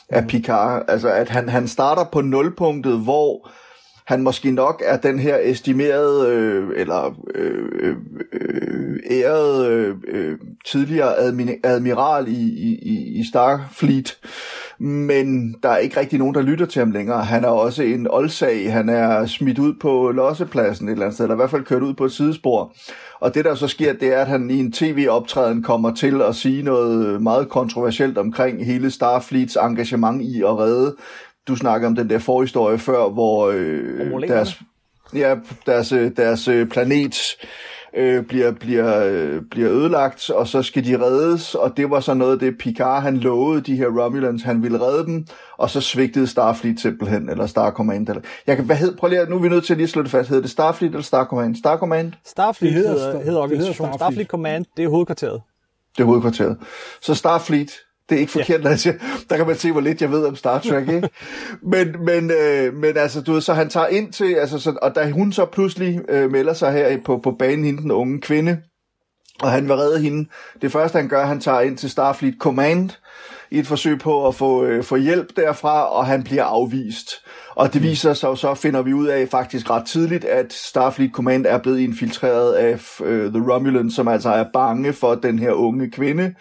[0.09, 0.85] af Picard.
[0.87, 3.49] Altså, at han, han starter på nulpunktet, hvor
[4.07, 7.95] han måske nok er den her estimerede, øh, eller øh, øh,
[8.33, 14.17] øh, ærede øh, tidligere admi- admiral i, i, i- i Starfleet,
[14.79, 17.23] men der er ikke rigtig nogen, der lytter til ham længere.
[17.23, 18.71] Han er også en oldsag.
[18.73, 21.81] Han er smidt ud på lossepladsen et eller andet sted, eller i hvert fald kørt
[21.83, 22.73] ud på et sidespor.
[23.19, 26.35] Og det, der så sker, det er, at han i en tv-optræden kommer til at
[26.35, 30.95] sige noget meget kontroversielt omkring hele Starfleets engagement i at redde.
[31.47, 34.61] Du snakker om den der forhistorie før, hvor øh, deres,
[35.15, 35.35] ja,
[35.65, 37.15] deres, øh, deres øh, planet
[37.95, 42.13] øh, bliver, bliver, øh, bliver ødelagt, og så skal de reddes, og det var så
[42.13, 45.27] noget af det, Picard han lovede de her Romulans, han ville redde dem,
[45.57, 48.09] og så svigtede Starfleet simpelthen, eller Star Command.
[48.09, 50.01] Eller, jeg kan, hvad hed, prøv lige, nu er vi nødt til at lige slå
[50.01, 51.55] det fast, hedder det Starfleet eller Star Command?
[51.55, 53.75] Star Command, Starfleet Det hedder hedder, hedder organisationen.
[53.75, 53.99] Starfleet.
[53.99, 55.41] Starfleet Command, det er hovedkvarteret.
[55.97, 56.57] det er hovedkvarteret.
[57.01, 57.71] Så Starfleet,
[58.09, 58.69] det er ikke forkert, ja.
[58.69, 58.93] altså,
[59.29, 61.09] der kan man se, hvor lidt jeg ved om Star Trek, ikke?
[61.73, 64.95] men, men, øh, men altså, du ved, så han tager ind til, altså, så, og
[64.95, 68.61] da hun så pludselig øh, melder sig her på, på banen, hende den unge kvinde,
[69.41, 70.29] og han vil redde hende.
[70.61, 72.89] Det første, han gør, han tager ind til Starfleet Command
[73.55, 77.09] i et forsøg på at få, øh, få hjælp derfra, og han bliver afvist.
[77.55, 81.11] Og det viser sig jo så, finder vi ud af faktisk ret tidligt, at Starfleet
[81.11, 85.51] Command er blevet infiltreret af øh, The Romulans, som altså er bange for den her
[85.51, 86.33] unge kvinde,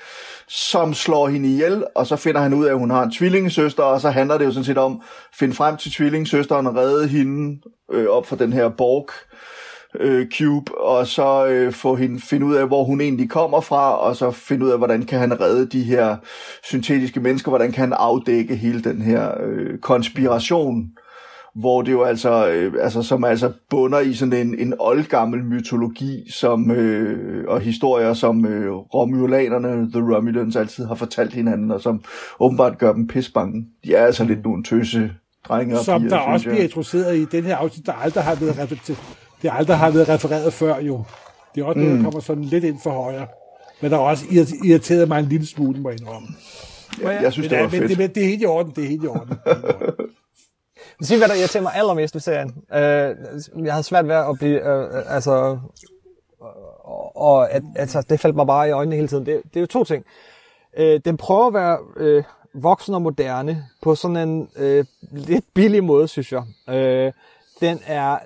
[0.48, 3.82] som slår hende ihjel, og så finder han ud af, at hun har en tvillingesøster,
[3.82, 4.92] og så handler det jo sådan set om
[5.32, 7.60] at finde frem til tvillingesøsteren og redde hende
[7.92, 9.53] øh, op for den her Borg øh,
[10.38, 14.16] Cube, og så øh, få hende, finde ud af, hvor hun egentlig kommer fra, og
[14.16, 16.16] så finde ud af, hvordan kan han redde de her
[16.62, 20.90] syntetiske mennesker, hvordan kan han afdække hele den her øh, konspiration,
[21.54, 26.30] hvor det jo altså, øh, altså som altså bunder i sådan en, en oldgammel mytologi
[26.30, 32.02] som, øh, og historier, som øh, romulanerne, The Romulans, altid har fortalt hinanden, og som
[32.40, 33.66] åbenbart gør dem pisbange.
[33.84, 35.12] De er altså lidt nogle tøse
[35.48, 36.54] drenge og Som piger, der også jeg.
[36.54, 39.00] bliver introduceret i den her afsnit, der aldrig har været
[39.42, 41.04] det aldrig har været refereret før jo.
[41.54, 41.98] Det er også noget, Mm.
[41.98, 43.26] der kommer sådan lidt ind for højre.
[43.80, 46.28] Men der er også irri- irriteret mig en lille smule, må jeg indrømme.
[47.02, 47.88] Ja, jeg synes, men, det var men, fedt.
[47.90, 49.38] det, men det er helt i orden, det er helt i orden.
[51.02, 52.54] Sig, hvad der irriterer mig allermest ved serien.
[52.74, 54.68] Øh, jeg havde svært ved at blive...
[54.68, 55.58] Øh, øh, altså...
[56.84, 59.26] Og, og at, altså, det faldt mig bare i øjnene hele tiden.
[59.26, 60.04] Det, det er jo to ting.
[60.76, 62.24] Øh, den prøver at være øh,
[62.54, 66.42] voksen og moderne på sådan en øh, lidt billig måde, synes jeg.
[66.74, 67.12] Øh,
[67.60, 68.18] den er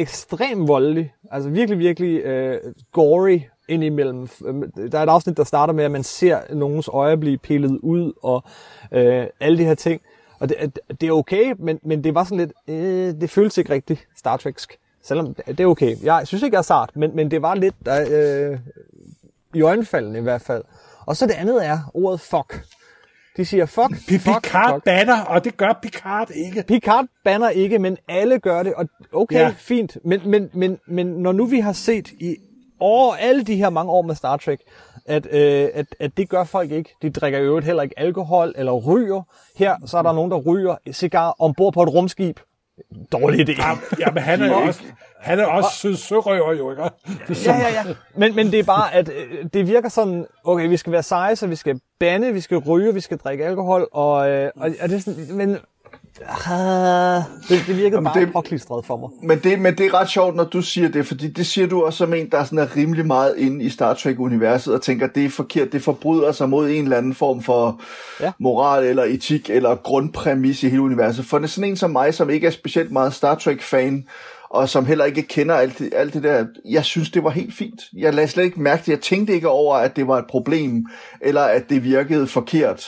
[0.00, 1.14] ekstremt voldelig.
[1.30, 2.58] Altså virkelig, virkelig øh,
[2.92, 4.28] gory indimellem.
[4.46, 7.78] Øhm, der er et afsnit, der starter med, at man ser nogens øje blive pillet
[7.82, 8.44] ud, og
[8.92, 10.02] øh, alle de her ting.
[10.40, 13.72] Og det, det er okay, men, men det var sådan lidt, øh, det føles ikke
[13.72, 14.78] rigtig Star Treksk.
[15.02, 15.96] Selvom det er okay.
[16.02, 17.74] Jeg synes ikke, jeg er sart, men, men det var lidt
[18.10, 18.58] øh,
[19.54, 20.64] i øjenfaldene i hvert fald.
[21.06, 22.64] Og så det andet er ordet fuck.
[23.36, 24.84] De siger fuck, fuck, Picard fuck.
[24.84, 26.64] banner, og det gør Picard ikke.
[26.68, 29.54] Picard banner ikke, men alle gør det, og okay, Ja.
[29.58, 29.96] fint.
[30.04, 32.36] Men, men, men, men når nu vi har set i
[32.80, 34.60] over alle de her mange år med Star Trek,
[35.06, 36.90] at, øh, at, at det gør folk ikke.
[37.02, 39.22] De drikker i øvrigt heller ikke alkohol eller ryger.
[39.56, 42.40] Her så er der nogen, der ryger cigar ombord på et rumskib.
[43.12, 43.52] Dårlig idé.
[43.52, 44.80] Ja, ja, men han er jo også,
[45.20, 46.82] han er også sørøver jo, ikke?
[46.82, 47.94] Ja, ja, ja.
[48.14, 51.36] Men, men det er bare, at øh, det virker sådan, okay, vi skal være seje,
[51.36, 54.88] så vi skal bande, vi skal ryge, vi skal drikke alkohol, og, øh, og, og
[54.88, 55.58] det er sådan, men
[57.48, 59.08] det, det virkede bare det- påklistret for mig.
[59.22, 61.82] Men det, men det er ret sjovt, når du siger det, fordi det siger du
[61.82, 65.24] også som en, der sådan er rimelig meget inde i Star Trek-universet, og tænker, det
[65.24, 67.80] er forkert, det forbryder sig mod en eller anden form for
[68.20, 68.32] ja.
[68.38, 71.24] Moral eller etik eller grundpræmis i hele universet.
[71.24, 74.04] For det er sådan en som mig, som ikke er specielt meget Star Trek-fan,
[74.50, 77.54] og som heller ikke kender alt det, alt det der, jeg synes, det var helt
[77.54, 77.80] fint.
[77.96, 80.86] Jeg lagde slet ikke mærke til, jeg tænkte ikke over, at det var et problem,
[81.20, 82.84] eller at det virkede forkert.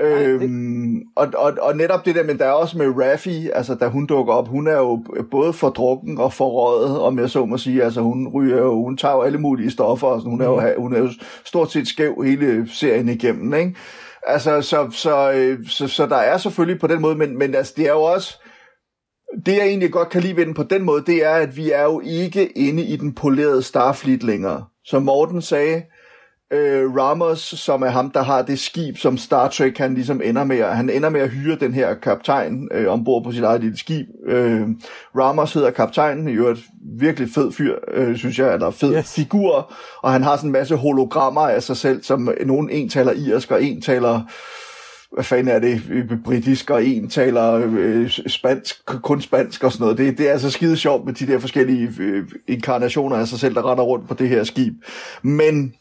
[0.00, 3.88] Øhm, og, og, og netop det der, men der er også med Raffi, altså da
[3.88, 7.44] hun dukker op, hun er jo både for drukken og for røget, om jeg så
[7.44, 10.40] må sige, altså hun ryger jo, hun tager jo alle mulige stoffer, og sådan, hun,
[10.40, 11.08] er jo, hun er jo
[11.44, 13.74] stort set skæv hele serien igennem, ikke?
[14.26, 17.74] Altså, så, så, øh, så, så der er selvfølgelig på den måde, men, men altså,
[17.76, 18.38] det er jo også,
[19.46, 21.70] det jeg egentlig godt kan lide ved den på den måde, det er, at vi
[21.70, 24.64] er jo ikke inde i den polerede Starfleet længere.
[24.84, 25.82] Som Morten sagde,
[26.54, 30.44] øh, Ramos, som er ham, der har det skib, som Star Trek han ligesom ender
[30.44, 33.78] med, han ender med at hyre den her kaptajn øh, ombord på sit eget lille
[33.78, 34.06] skib.
[34.26, 34.68] Øh,
[35.16, 36.60] Ramos hedder kaptajnen, i øvrigt
[36.98, 39.14] virkelig fed fyr, øh, synes jeg, eller fed yes.
[39.14, 43.12] Figur, og han har sådan en masse hologrammer af sig selv, som nogen en taler
[43.12, 44.20] irsk, og en taler
[45.14, 49.84] hvad fanden er det, øh, britisk, og en taler øh, spansk, kun spansk og sådan
[49.84, 49.98] noget.
[49.98, 53.54] Det, det er altså skide sjovt med de der forskellige øh, inkarnationer af sig selv,
[53.54, 54.74] der render rundt på det her skib.
[55.22, 55.74] Men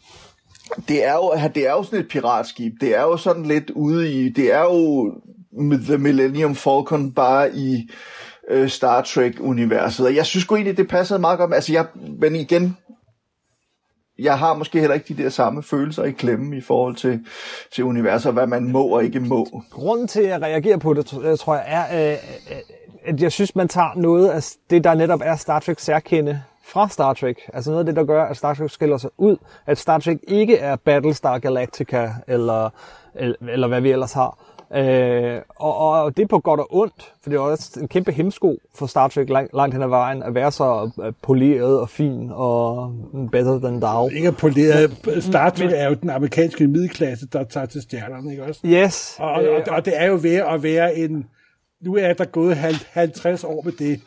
[0.88, 2.74] det er jo, det er jo sådan et piratskib.
[2.82, 5.12] Det er jo sådan lidt ude i, det er jo
[5.60, 7.90] The Millennium Falcon bare i
[8.50, 10.06] øh, Star Trek-universet.
[10.06, 11.54] Og jeg synes jo egentlig, det passede meget godt.
[11.54, 11.86] Altså jeg,
[12.20, 12.78] men igen,
[14.20, 17.26] jeg har måske heller ikke de der samme følelser i klemme i forhold til,
[17.72, 19.48] til universet, og hvad man må og ikke må.
[19.72, 22.18] Grunden til, at jeg reagerer på det, øh, tror jeg, er, øh,
[22.52, 22.58] øh,
[23.06, 26.90] at jeg synes, man tager noget af det, der netop er Star Trek særkende fra
[26.90, 27.38] Star Trek.
[27.54, 29.38] Altså noget af det, der gør, at Star Trek skiller sig ud.
[29.66, 32.70] At Star Trek ikke er Battlestar Galactica, eller,
[33.16, 34.38] eller, eller hvad vi ellers har.
[34.76, 38.12] Øh, og, og det er på godt og ondt, for det er også en kæmpe
[38.12, 41.90] hemsko for Star Trek langt, langt hen ad vejen, at være så øh, poleret og
[41.90, 42.94] fin og
[43.32, 44.10] better than thou.
[44.10, 44.90] Ikke at polere.
[45.22, 48.62] Star Trek er jo den amerikanske middelklasse, der tager til stjernerne, ikke også?
[48.66, 49.16] Yes.
[49.20, 51.26] Og, og, og, og det er jo ved at være en...
[51.82, 54.02] Nu er der gået hal- 50 år med det.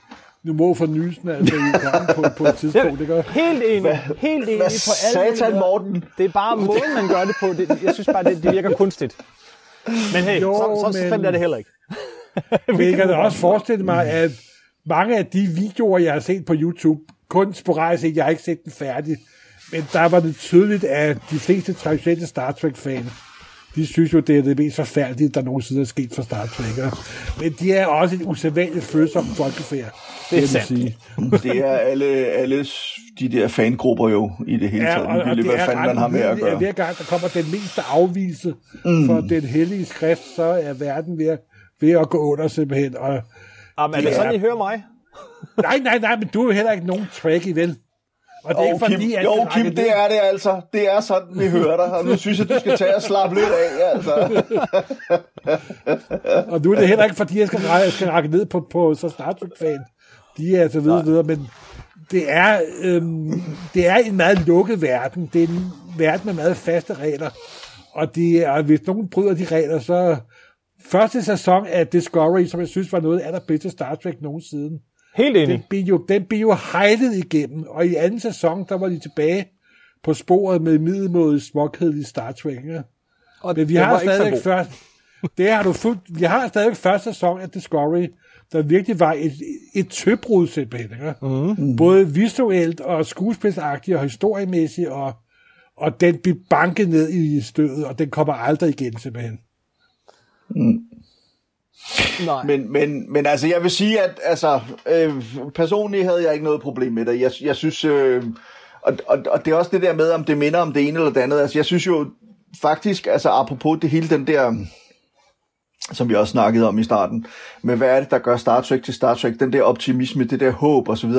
[0.46, 3.30] Nu må fornyelsen altså i gang på, på et tidspunkt, ikke også?
[3.30, 4.00] Helt enig.
[4.18, 6.04] Helt enig på alle satan, Morten?
[6.18, 7.46] Det er bare måden, man gør det på.
[7.46, 9.16] Det, jeg synes bare, det, det virker kunstigt.
[9.86, 11.70] Men hey, Jo, så, så, så men- slemt er det heller ikke.
[12.68, 14.30] Men jeg kan da også forestille mig, at
[14.86, 18.64] mange af de videoer, jeg har set på YouTube, kun sporadisk jeg har ikke set
[18.64, 19.16] den færdig,
[19.72, 23.06] men der var det tydeligt, at de fleste traditionelle Star Trek-fans,
[23.74, 26.92] de synes jo, det er det mest forfærdelige, der nogensinde er sket for Star Trek.
[27.40, 30.00] Men de er også et usædvanligt følsomt folkefærd.
[30.30, 30.66] Det er sandt.
[30.66, 30.96] sige.
[31.42, 32.66] Det er alle, alle
[33.18, 35.06] de der fangrupper jo i det hele Ja, taget.
[35.06, 36.58] og, og det hvad er fanden man har med at uhyggelig, at gøre.
[36.58, 38.54] hver gang der kommer den mindste afvise
[38.84, 39.06] mm.
[39.06, 41.40] for den hellige skrift, så er verden ved, at-
[41.80, 42.96] ved at gå under simpelthen.
[42.96, 43.20] Og
[43.78, 44.82] Jamen, er det Det er- sådan, I hører mig?
[45.62, 47.76] nej, nej, nej, men du er jo heller ikke nogen tracky, vel?
[48.44, 50.60] Og det er Jo, ikke fordi, Kim, at jo, Kim, det er det altså.
[50.72, 53.34] Det er sådan, vi hører dig, og nu synes jeg, du skal tage og slappe
[53.34, 54.12] lidt af, altså.
[56.48, 58.94] Og nu er det heller ikke, fordi jeg skal, jeg skal række ned på, på
[58.94, 59.78] så Star Trek-fan.
[60.36, 61.46] De er så videre, videre, men
[62.10, 63.42] det er, øhm,
[63.74, 65.30] det er en meget lukket verden.
[65.32, 65.64] Det er en
[65.98, 67.30] verden med meget faste regler.
[67.92, 70.16] Og, det er, hvis nogen bryder de regler, så
[70.90, 74.78] første sæson af Discovery, som jeg synes var noget af det bedste Star Trek nogensinde,
[75.16, 75.48] Helt enig.
[75.48, 78.98] den blev jo, den blev jo hejlet igennem, og i anden sæson, der var de
[78.98, 79.46] tilbage
[80.04, 82.58] på sporet med middelmåde småkedelig Star Trek.
[82.68, 82.80] Ja.
[83.42, 84.40] Og Men vi har var ikke så stadig god.
[84.42, 84.70] først,
[85.38, 88.06] det har du fuldt, vi har stadig første sæson af Discovery,
[88.52, 89.32] der virkelig var et,
[89.74, 90.90] et tøbrud simpelthen.
[90.92, 91.14] Ikke?
[91.22, 91.76] Mm.
[91.76, 95.12] Både visuelt og skuespilsagtigt og historiemæssigt, og,
[95.76, 99.38] og den blev banket ned i stødet, og den kommer aldrig igen simpelthen.
[102.26, 102.44] Nej.
[102.44, 104.60] Men, men, men altså, jeg vil sige, at altså,
[104.92, 105.24] øh,
[105.54, 107.20] personligt havde jeg ikke noget problem med det.
[107.20, 108.24] Jeg, jeg synes, øh,
[108.82, 110.98] og, og, og det er også det der med, om det minder om det ene
[110.98, 111.40] eller det andet.
[111.40, 112.06] Altså, jeg synes jo
[112.60, 114.66] faktisk, altså apropos det hele den der,
[115.92, 117.26] som vi også snakkede om i starten,
[117.62, 120.40] med hvad er det, der gør Star Trek til Star Trek, den der optimisme, det
[120.40, 121.10] der håb osv.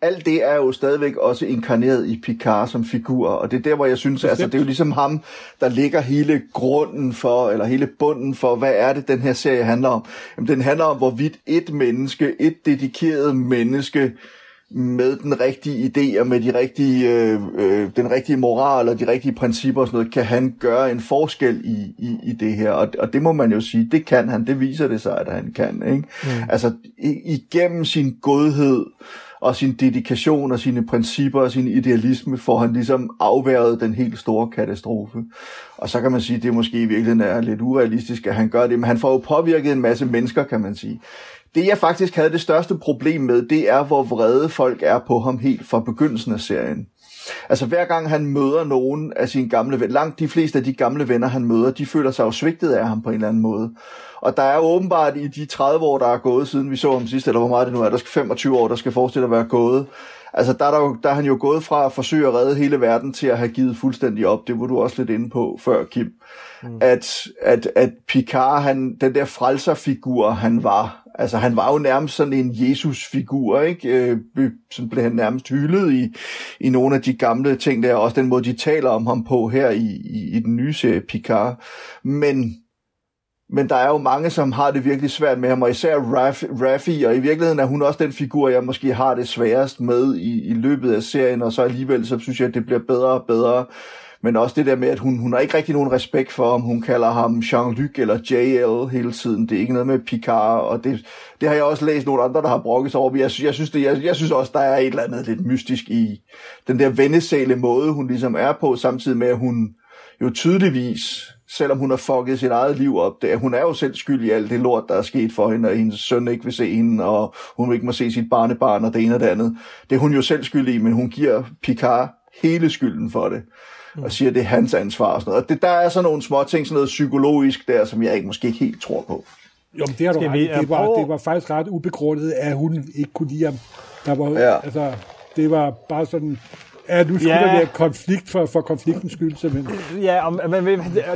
[0.00, 3.74] Alt det er jo stadigvæk også inkarneret i Picard som figur, og det er der,
[3.74, 5.20] hvor jeg synes, altså det er jo ligesom ham,
[5.60, 9.64] der ligger hele grunden for, eller hele bunden for, hvad er det, den her serie
[9.64, 10.04] handler om.
[10.36, 14.12] Jamen, den handler om, hvorvidt et menneske, et dedikeret menneske,
[14.70, 19.06] med den rigtige idé og med de rigtige, øh, øh, den rigtige moral og de
[19.06, 22.70] rigtige principper og sådan noget, kan han gøre en forskel i, i, i det her.
[22.70, 24.46] Og, og det må man jo sige, det kan han.
[24.46, 25.82] Det viser det sig, at han kan.
[25.86, 26.08] Ikke?
[26.22, 26.28] Mm.
[26.48, 26.72] Altså
[27.26, 28.84] igennem sin godhed
[29.44, 34.18] og sin dedikation og sine principper og sin idealisme får han ligesom afværget den helt
[34.18, 35.18] store katastrofe.
[35.76, 38.48] Og så kan man sige, at det måske i virkeligheden er lidt urealistisk, at han
[38.48, 41.00] gør det, men han får jo påvirket en masse mennesker, kan man sige.
[41.54, 45.18] Det jeg faktisk havde det største problem med, det er, hvor vrede folk er på
[45.18, 46.86] ham helt fra begyndelsen af serien.
[47.48, 50.72] Altså hver gang han møder nogen af sine gamle venner, langt de fleste af de
[50.72, 53.42] gamle venner, han møder, de føler sig jo svigtet af ham på en eller anden
[53.42, 53.74] måde.
[54.20, 57.06] Og der er åbenbart i de 30 år, der er gået, siden vi så ham
[57.06, 59.30] sidst, eller hvor meget det nu er, der skal 25 år, der skal forestille at
[59.30, 59.86] være gået.
[60.32, 62.54] Altså der er, der, jo, der er han jo gået fra at forsøge at redde
[62.54, 64.40] hele verden til at have givet fuldstændig op.
[64.46, 66.12] Det var du også lidt inde på før, Kim.
[66.62, 66.78] Mm.
[66.80, 72.14] At, at, at Picard, han, den der frelserfigur, han var, Altså, han var jo nærmest
[72.14, 73.88] sådan en Jesus-figur, ikke?
[73.88, 74.18] Øh,
[74.72, 76.14] sådan blev han nærmest hyldet i,
[76.60, 79.48] i nogle af de gamle ting der, også den måde, de taler om ham på
[79.48, 81.62] her i, i, i den nye serie Picard.
[82.02, 82.54] Men,
[83.50, 87.04] men der er jo mange, som har det virkelig svært med ham, og især Raffi,
[87.04, 90.42] og i virkeligheden er hun også den figur, jeg måske har det sværest med i,
[90.42, 93.24] i løbet af serien, og så alligevel, så synes jeg, at det bliver bedre og
[93.26, 93.66] bedre.
[94.24, 96.60] Men også det der med, at hun, hun har ikke rigtig nogen respekt for om
[96.60, 99.48] Hun kalder ham Jean-Luc eller JL hele tiden.
[99.48, 101.06] Det er ikke noget med Picard, og det,
[101.40, 103.10] det har jeg også læst nogle andre, der har brokket sig over.
[103.10, 105.46] Men jeg, jeg, synes det, jeg, jeg synes også, der er et eller andet lidt
[105.46, 106.20] mystisk i
[106.68, 109.74] den der vendesale måde, hun ligesom er på, samtidig med, at hun
[110.20, 113.94] jo tydeligvis, selvom hun har fucket sit eget liv op, det, hun er jo selv
[113.94, 116.52] skyld i alt det lort, der er sket for hende, og hendes søn ikke vil
[116.52, 119.56] se hende, og hun ikke må se sit barnebarn, og det ene og det andet.
[119.90, 122.10] Det er hun jo selv skyld i, men hun giver Picard
[122.42, 123.42] hele skylden for det
[124.02, 125.42] og siger, at det er hans ansvar og sådan noget.
[125.42, 128.26] Og det, der er sådan nogle små ting, sådan noget psykologisk der, som jeg ikke
[128.26, 129.24] måske ikke helt tror på.
[129.78, 130.50] Jo, men det har du ret.
[130.60, 133.54] Det var, det var faktisk ret ubegrundet, at hun ikke kunne lide ham.
[134.06, 134.60] Der var, Ja.
[134.64, 134.92] altså,
[135.36, 136.38] det var bare sådan,
[136.88, 137.40] at nu skulle Ja.
[137.46, 140.02] der være konflikt for, for konfliktens skyld, simpelthen.
[140.02, 140.64] Ja, og, men,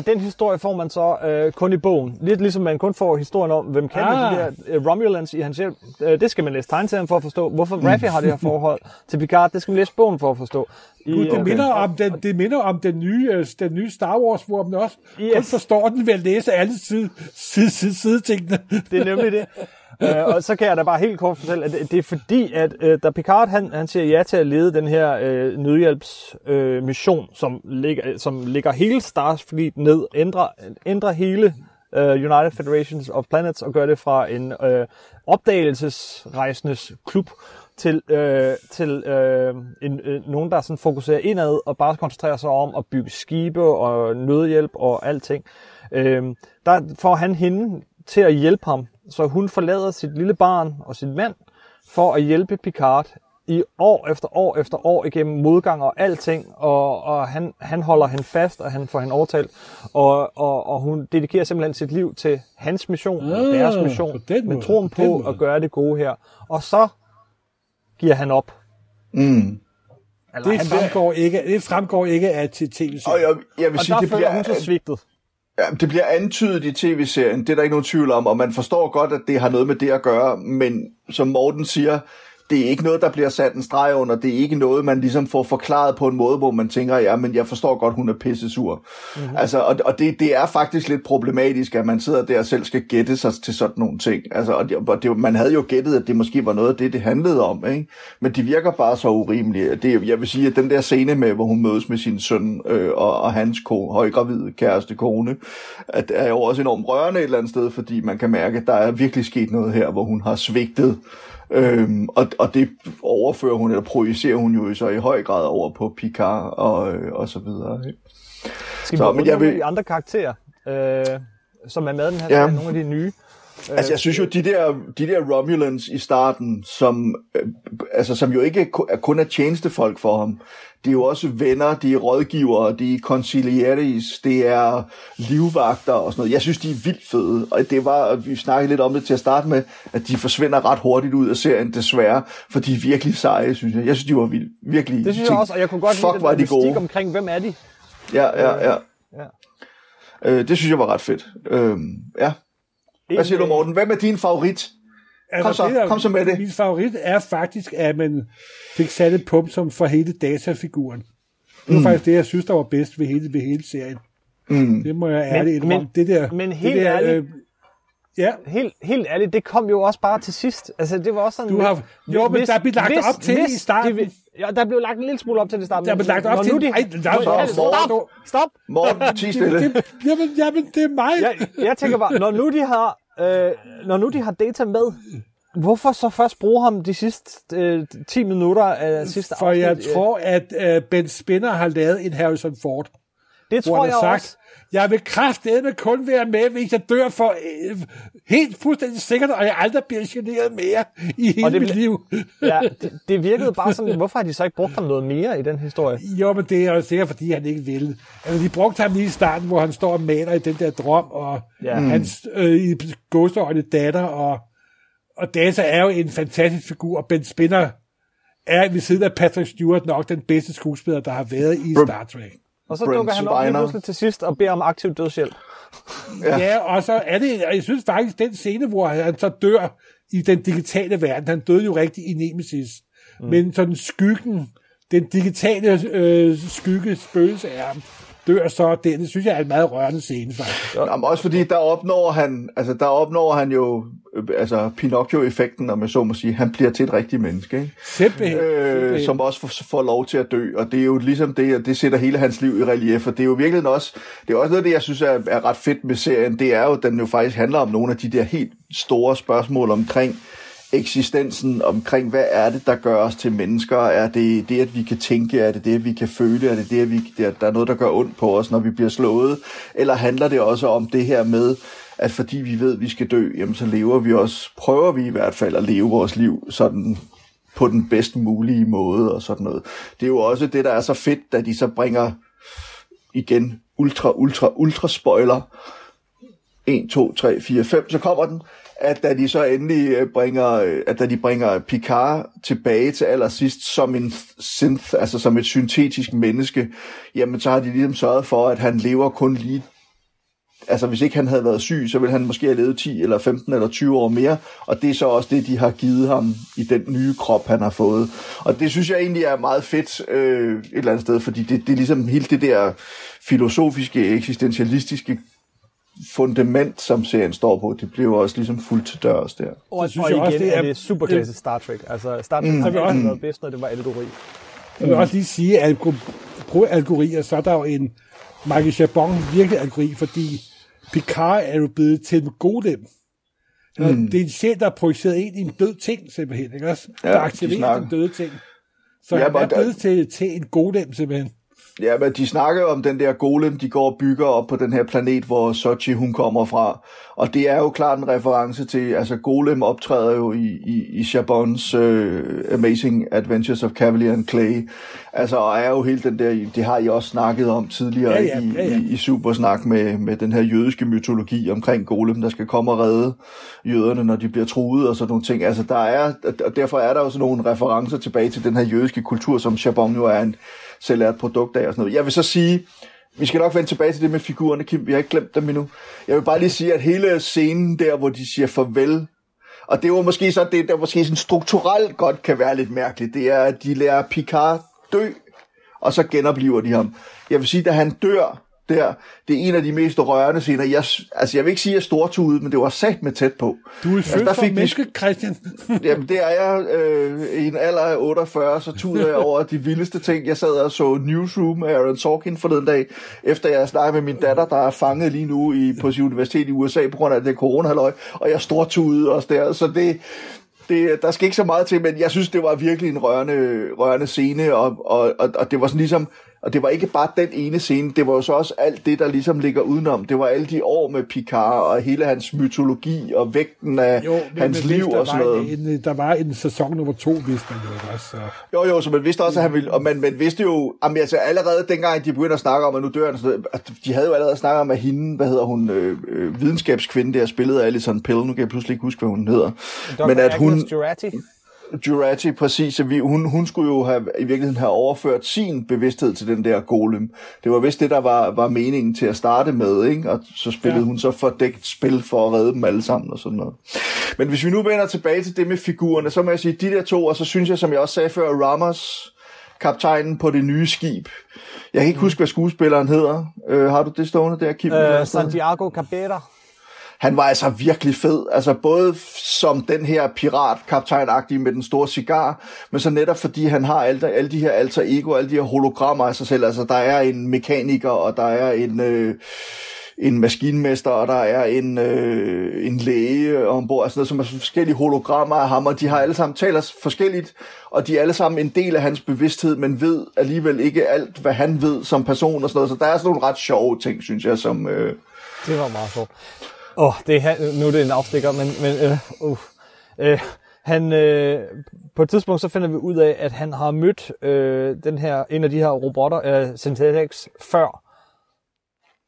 [0.06, 2.18] den historie får man så øh, kun i bogen.
[2.20, 4.32] Lidt ligesom man kun får historien om, hvem kender Ah.
[4.36, 5.74] de der øh, Romulans i hans hjem.
[6.00, 7.48] Øh, det skal man læse tegneserien for at forstå.
[7.48, 10.36] Hvorfor Raffi har det her forhold til Picard, det skal man læse bogen for at
[10.36, 10.68] forstå.
[11.06, 13.90] I, Gud, det, øh, minder om den, det minder om den nye, øh, den nye
[13.90, 15.32] Star Wars, hvor man også yes.
[15.34, 18.58] kun forstår den ved at læse alle side, side, side, side tingene.
[18.90, 19.46] Det er nemlig det.
[20.03, 22.53] øh, og så kan jeg da bare helt kort fortælle, at det, det er fordi,
[22.53, 26.57] at øh, da Picard han, han siger ja til at lede den her øh, nødhjælpsmission,
[26.57, 30.49] øh, mission, som, ligger, øh, som ligger hele Starfleet ned, ændrer,
[30.86, 31.55] ændrer hele
[31.94, 34.86] øh, United Federations of Planets og gør det fra en øh,
[35.26, 37.30] opdagelsesrejsendes klub
[37.76, 42.51] til, øh, til øh, en, øh, nogen, der sådan fokuserer indad og bare koncentrerer sig
[42.51, 45.44] om at bygge skibe og nødhjælp og alting.
[45.92, 46.22] Øh,
[46.66, 50.96] der får han hende til at hjælpe ham, så hun forlader sit lille barn og
[50.96, 51.34] sin mand
[51.88, 53.06] for at hjælpe Picard
[53.46, 58.06] i år efter år efter år igennem modgang og alting, og, og han, han holder
[58.06, 59.50] hende fast, og han får hende overtalt,
[59.94, 64.12] og, og, og hun dedikerer simpelthen sit liv til hans mission, Ah, ah, deres mission,
[64.20, 65.28] på den med måde, troen på den på måde.
[65.28, 66.14] at gøre det gode her.
[66.48, 66.88] Og så
[67.98, 68.52] giver han op.
[69.12, 69.61] Mm.
[70.34, 73.78] Eller Det han, fremgår ikke, det fremgår ikke af til tv Og jeg, jeg vil
[73.78, 75.00] og sige, der det føler bliver, hun sig svigtet.
[75.59, 78.52] Ja, det bliver antydet i tv-serien, det er der ikke nogen tvivl om, og man
[78.52, 81.98] forstår godt, at det har noget med det at gøre, men som Morten siger,
[82.51, 84.16] det er ikke noget, der bliver sat en streg under.
[84.16, 87.16] Det er ikke noget, man ligesom får forklaret på en måde, hvor man tænker, ja,
[87.16, 88.84] men jeg forstår godt, hun er pisse sur.
[89.16, 89.36] Mm-hmm.
[89.36, 92.64] Altså, og, og det, det er faktisk lidt problematisk, at man sidder der og selv
[92.64, 94.22] skal gætte sig til sådan nogle ting.
[94.30, 96.76] Altså, og det, og det, man havde jo gættet, at det måske var noget af
[96.76, 97.66] det, det handlede om.
[97.66, 97.86] Ikke?
[98.20, 99.76] Men de virker bare så urimelige.
[99.76, 102.61] Det, jeg vil sige, at den der scene med, hvor hun mødes med sin søn
[102.66, 105.36] øh, og, og hans ko, højgravide kæreste kone,
[105.88, 108.66] at er jo også enormt rørende et eller andet sted, fordi man kan mærke, at
[108.66, 110.99] der er virkelig sket noget her, hvor hun har svigtet
[111.51, 112.68] Øhm, og, og det
[113.03, 117.12] overfører hun, eller projicerer hun jo så i høj grad over på Picard og, øh,
[117.12, 117.82] og så videre.
[117.86, 117.99] Ikke?
[118.84, 119.55] Skal vi så, men jeg vil...
[119.55, 120.32] de andre karakterer,
[120.68, 121.20] øh,
[121.68, 122.51] som er med den her, ja.
[122.51, 123.12] nogle af de nye?
[123.70, 127.42] Altså, jeg synes jo, de der, de der Romulans i starten, som, øh,
[127.92, 128.70] altså, som jo ikke
[129.03, 130.40] kun er tjenestefolk for ham,
[130.85, 134.83] det er jo også venner, de er rådgivere, de er conciliaries, det er
[135.16, 136.33] livvagter og sådan noget.
[136.33, 139.14] Jeg synes, de er vildt fede, og det var, vi snakkede lidt om det til
[139.14, 139.62] at starte med,
[139.93, 143.74] at de forsvinder ret hurtigt ud af serien, desværre, for de er virkelig seje, synes
[143.74, 143.87] jeg.
[143.87, 145.05] Jeg synes, de var vildt, virkelig...
[145.05, 147.39] Det synes jeg også, og jeg kunne godt fuck, lide det, de omkring, hvem er
[147.39, 147.55] de?
[148.14, 148.76] Ja, ja, ja.
[149.12, 149.24] ja.
[150.24, 151.26] Øh, det synes jeg var ret fedt.
[151.51, 151.76] Øh,
[152.18, 152.33] ja.
[153.14, 153.72] Hvad siger du, Morten?
[153.72, 154.68] Hvem er din favorit?
[155.33, 156.39] Altså, kom så, der, kom så med det.
[156.39, 158.29] Min favorit er faktisk, at man
[158.76, 161.01] fik sat et punktum for hele datafiguren.
[161.01, 161.85] Det var mm.
[161.85, 163.99] faktisk det, jeg synes, der var bedst ved hele, ved hele serien.
[164.51, 164.83] Mm.
[164.83, 167.24] Det må jeg ærligt men, men, det der, men helt det der, ærligt, øh,
[168.18, 168.33] ja.
[168.47, 170.72] helt, helt ærligt, det kom jo også bare til sidst.
[170.79, 171.53] Altså, det var også sådan...
[171.53, 173.99] Du har, jo, men der blev lagt hvis, op til hvis, i starten.
[173.99, 175.89] De, ja, der blev lagt en lille smule op til det starten.
[175.89, 176.53] Der blev lagt op til...
[176.53, 177.12] Nu de, ej, der,
[177.47, 178.49] stop, stop, stop.
[178.68, 179.83] Morten, tig stille.
[180.05, 181.11] Jamen, jamen, det er mig.
[181.20, 183.52] Jeg, jeg tænker bare, når nu de har, øh,
[183.86, 184.92] når nu de har data med,
[185.56, 189.62] Hvorfor så først bruge ham de sidste øh, 10 minutter af sidste For afsnit?
[189.62, 192.90] jeg tror, at øh, Ben Spinner har lavet en Harrison Ford.
[193.51, 194.36] Det tror jeg sagt, også.
[194.72, 197.34] Jeg vil kraftedeme kun være med, hvis jeg dør for
[197.70, 197.78] øh,
[198.28, 200.84] helt fuldstændig sikkert, og jeg aldrig bliver generet mere
[201.18, 202.01] i hele det, mit liv.
[202.42, 205.38] ja, det, det virkede bare sådan, hvorfor har de så ikke brugt ham noget mere
[205.38, 205.99] i den historie?
[206.18, 207.96] Jo, men det er jo sikkert, fordi han ikke ville.
[208.24, 210.70] Altså, de brugte ham lige i starten, hvor han står og maler i den der
[210.70, 211.74] drøm, og ja.
[211.80, 212.74] hans øh, i
[213.11, 214.38] gåseøjne datter, og
[215.18, 217.70] og Data er jo en fantastisk figur, og Ben Spinner
[218.46, 222.05] er ved siden af Patrick Stewart nok den bedste skuespiller, der har været i Star
[222.05, 222.32] Trek.
[222.68, 225.34] Og så dukker han op lige pludselig til sidst og beder om aktiv dødshjælp.
[226.22, 226.38] ja.
[226.38, 229.78] ja, og så er det, jeg synes faktisk, den scene, hvor han så dør
[230.12, 232.68] i den digitale verden, han døde jo rigtig i Nemesis,
[233.20, 233.26] mm.
[233.26, 234.48] men sådan skyggen,
[234.90, 237.82] den digitale øh, skygge spøgelse af ham,
[238.29, 240.76] dør så, det, det synes jeg er en meget rørende scene faktisk.
[240.76, 243.85] Jamen, også fordi der opnår han, altså der opnår han jo
[244.37, 247.72] altså Pinocchio-effekten, om jeg så må sige, han bliver til et rigtigt menneske, ikke?
[247.87, 248.39] Simpelthen.
[248.39, 251.66] Øh, som også får, får lov til at dø, og det er jo ligesom det,
[251.66, 253.95] det sætter hele hans liv i relief, og det er jo virkelig også,
[254.29, 256.55] det er også noget af det, jeg synes er, er ret fedt med serien, det
[256.55, 259.70] er jo, at den jo faktisk handler om nogle af de der helt store spørgsmål
[259.70, 260.16] omkring,
[260.72, 263.78] eksistensen omkring, hvad er det, der gør os til mennesker?
[263.78, 265.40] Er det det, at vi kan tænke?
[265.40, 266.48] Er det det, at vi kan føle?
[266.48, 268.70] Er det det, at vi, der er noget, der gør ondt på os, når vi
[268.70, 269.38] bliver slået?
[269.74, 271.56] Eller handler det også om det her med,
[271.98, 275.06] at fordi vi ved, at vi skal dø, jamen så lever vi også, prøver vi
[275.06, 276.98] i hvert fald at leve vores liv sådan
[277.56, 279.62] på den bedst mulige måde og sådan noget.
[280.00, 282.12] Det er jo også det, der er så fedt, at de så bringer
[283.14, 285.40] igen ultra, ultra, ultra spoiler.
[286.66, 288.42] 1, 2, 3, 4, 5, så kommer den
[288.81, 293.05] at da de så endelig øh, bringer, øh, at da de bringer Picard tilbage til
[293.05, 296.68] allersidst som en synth, altså som et syntetisk menneske,
[297.14, 299.62] jamen så har de ligesom sørget for, at han lever kun lige
[300.68, 303.18] altså hvis ikke han havde været syg, så ville han måske have levet 10 eller
[303.18, 306.35] 15 eller 20 år mere, og det er så også det, de har givet ham
[306.57, 308.11] i den nye krop, han har fået.
[308.39, 311.66] Og det synes jeg egentlig er meget fedt øh, et eller andet sted, fordi det,
[311.66, 312.72] det er ligesom hele det der
[313.29, 315.18] filosofiske, eksistentialistiske
[316.12, 319.51] fundament, som serien står på, det bliver også ligesom fuldt til dørs der.
[319.70, 321.80] Og, det synes og igen også, det er, er det superklasse Star Trek.
[321.86, 323.05] Altså Star Trek mm, har også mm.
[323.05, 324.05] været bedst, når det var allegori.
[324.80, 325.76] Jeg vil også lige sige, at
[326.49, 327.92] på algorier, så er der jo en
[328.46, 330.40] Michael Chabon virkelig algori, fordi
[330.92, 332.86] Picard er jo blevet til en golem.
[333.78, 334.09] Mm.
[334.11, 336.55] Det er en sjæl, der er projiceret ind i en død ting, simpelthen.
[336.55, 336.88] Ikke også?
[337.05, 338.30] Ja, der aktiverer den døde ting.
[339.03, 339.80] Så ja, han er blevet der...
[339.80, 341.30] til, til en golem, simpelthen.
[341.83, 344.72] Ja, men de snakker om den der golem, de går og bygger op på den
[344.72, 346.81] her planet, hvor Sochi hun kommer fra.
[347.16, 351.05] Og det er jo klart en reference til, altså Golem optræder jo i, i, i
[351.05, 352.20] Chabons uh,
[352.53, 354.68] Amazing Adventures of Cavalier and Clay.
[355.12, 358.22] Altså, og er jo helt den der, det har I også snakket om tidligere ja,
[358.22, 358.76] ja, ja, ja.
[358.76, 362.72] i, i, i Supersnak med, med den her jødiske mytologi omkring Golem, der skal komme
[362.72, 363.14] og redde
[363.64, 365.45] jøderne, når de bliver truet og sådan nogle ting.
[365.45, 366.12] Altså, der er,
[366.45, 369.57] og derfor er der jo sådan nogle referencer tilbage til den her jødiske kultur, som
[369.57, 370.37] Chabon jo er en
[370.81, 371.95] selvlært produkt af og sådan noget.
[371.95, 372.66] Jeg vil så sige,
[373.18, 374.87] vi skal nok vende tilbage til det med figurerne, Kim.
[374.87, 375.68] Vi har ikke glemt dem endnu.
[376.09, 379.07] Jeg vil bare lige sige, at hele scenen der, hvor de siger farvel,
[379.66, 383.14] og det var måske så det, der måske sådan strukturelt godt kan være lidt mærkeligt,
[383.14, 385.11] det er, at de lærer Picard dø,
[385.81, 386.95] og så genopliver de ham.
[387.31, 388.94] Jeg vil sige, da han dør, der,
[389.28, 390.64] det er en af de mest rørende scener.
[390.64, 393.32] Jeg, altså, jeg vil ikke sige, at jeg stortudet, men det var sat med tæt
[393.32, 393.56] på.
[393.84, 395.36] Du er altså, født for menneske, Christian.
[395.84, 399.58] jamen, det er jeg øh, i en alder af 48, så tuder jeg over de
[399.58, 400.26] vildeste ting.
[400.26, 402.86] Jeg sad og så Newsroom af Aaron Sorkin forleden dag,
[403.24, 406.48] efter jeg snakkede med min datter, der er fanget lige nu i, på sin universitet
[406.48, 407.68] i USA på grund af det corona
[408.12, 409.52] og jeg stortudede også der.
[409.52, 410.00] Så det,
[410.68, 413.68] det, der skal ikke så meget til, men jeg synes, det var virkelig en rørende,
[413.78, 416.08] rørende scene, og, og, og, og det var sådan ligesom,
[416.43, 418.99] og det var ikke bare den ene scene, det var jo så også alt det,
[418.99, 420.05] der ligesom ligger udenom.
[420.05, 424.12] Det var alle de år med Picard, og hele hans mytologi, og vægten af jo,
[424.12, 425.53] men, hans men, liv og sådan noget.
[425.53, 428.07] En, der var en sæson nummer to, vidste man jo også.
[428.11, 428.16] Så.
[428.53, 430.97] Jo, jo, så man vidste også, at han ville, og man, man vidste jo, jamen,
[430.97, 433.93] altså allerede dengang, de begyndte at snakke om, at nu dør han, sådan at de
[433.93, 437.64] havde jo allerede snakket om, at hende, hvad hedder hun, øh, øh, videnskabskvinde, der spillede
[437.64, 439.51] Alison Pill, nu kan jeg pludselig ikke huske, hvad hun hedder.
[439.99, 440.07] Dr.
[440.07, 440.59] Men at hun...
[440.59, 441.11] Jurati.
[441.86, 442.80] Jurati, præcis.
[442.88, 446.60] Vi, hun, hun skulle jo have, i virkeligheden have overført sin bevidsthed til den der
[446.60, 447.10] golem.
[447.44, 450.10] Det var vist det, der var, var meningen til at starte med, ikke?
[450.10, 450.86] og så spillede ja.
[450.86, 453.54] hun så fordækt spil for at redde dem alle sammen og sådan noget.
[454.18, 456.70] Men hvis vi nu vender tilbage til det med figurerne, så må jeg sige, de
[456.70, 459.12] der to, og så synes jeg, som jeg også sagde før, Ramos,
[459.60, 461.08] kaptajnen på det nye skib.
[461.74, 462.04] Jeg kan ikke mm.
[462.04, 463.24] huske, hvad skuespilleren hedder.
[463.48, 464.72] Øh, har du det stående der, Kim?
[464.72, 466.22] Øh, Santiago Cabera
[467.01, 468.26] han var altså virkelig fed.
[468.32, 473.46] Altså både som den her pirat kaptajn med den store cigar, men så netop fordi
[473.46, 476.44] han har alle, alle de her alter ego, alle de her hologrammer af sig selv.
[476.44, 478.80] Altså der er en mekaniker, og der er en...
[478.80, 479.14] Øh,
[479.99, 484.74] en maskinmester, og der er en, øh, en læge ombord, altså noget, som er forskellige
[484.74, 487.34] hologrammer af ham, og de har alle sammen taler forskelligt,
[487.70, 491.18] og de er alle sammen en del af hans bevidsthed, men ved alligevel ikke alt,
[491.18, 492.70] hvad han ved som person og sådan noget.
[492.70, 494.68] Så der er sådan nogle ret sjove ting, synes jeg, som...
[494.68, 494.94] Øh...
[495.46, 496.11] Det var meget sjovt.
[496.81, 499.39] Åh, oh, det er, nu er det en afstikker, men, men uh, uh,
[499.99, 500.20] uh,
[500.64, 501.41] han, uh,
[501.97, 505.24] på et tidspunkt så finder vi ud af, at han har mødt uh, den her,
[505.31, 507.83] en af de her robotter, uh, Synthetics, før.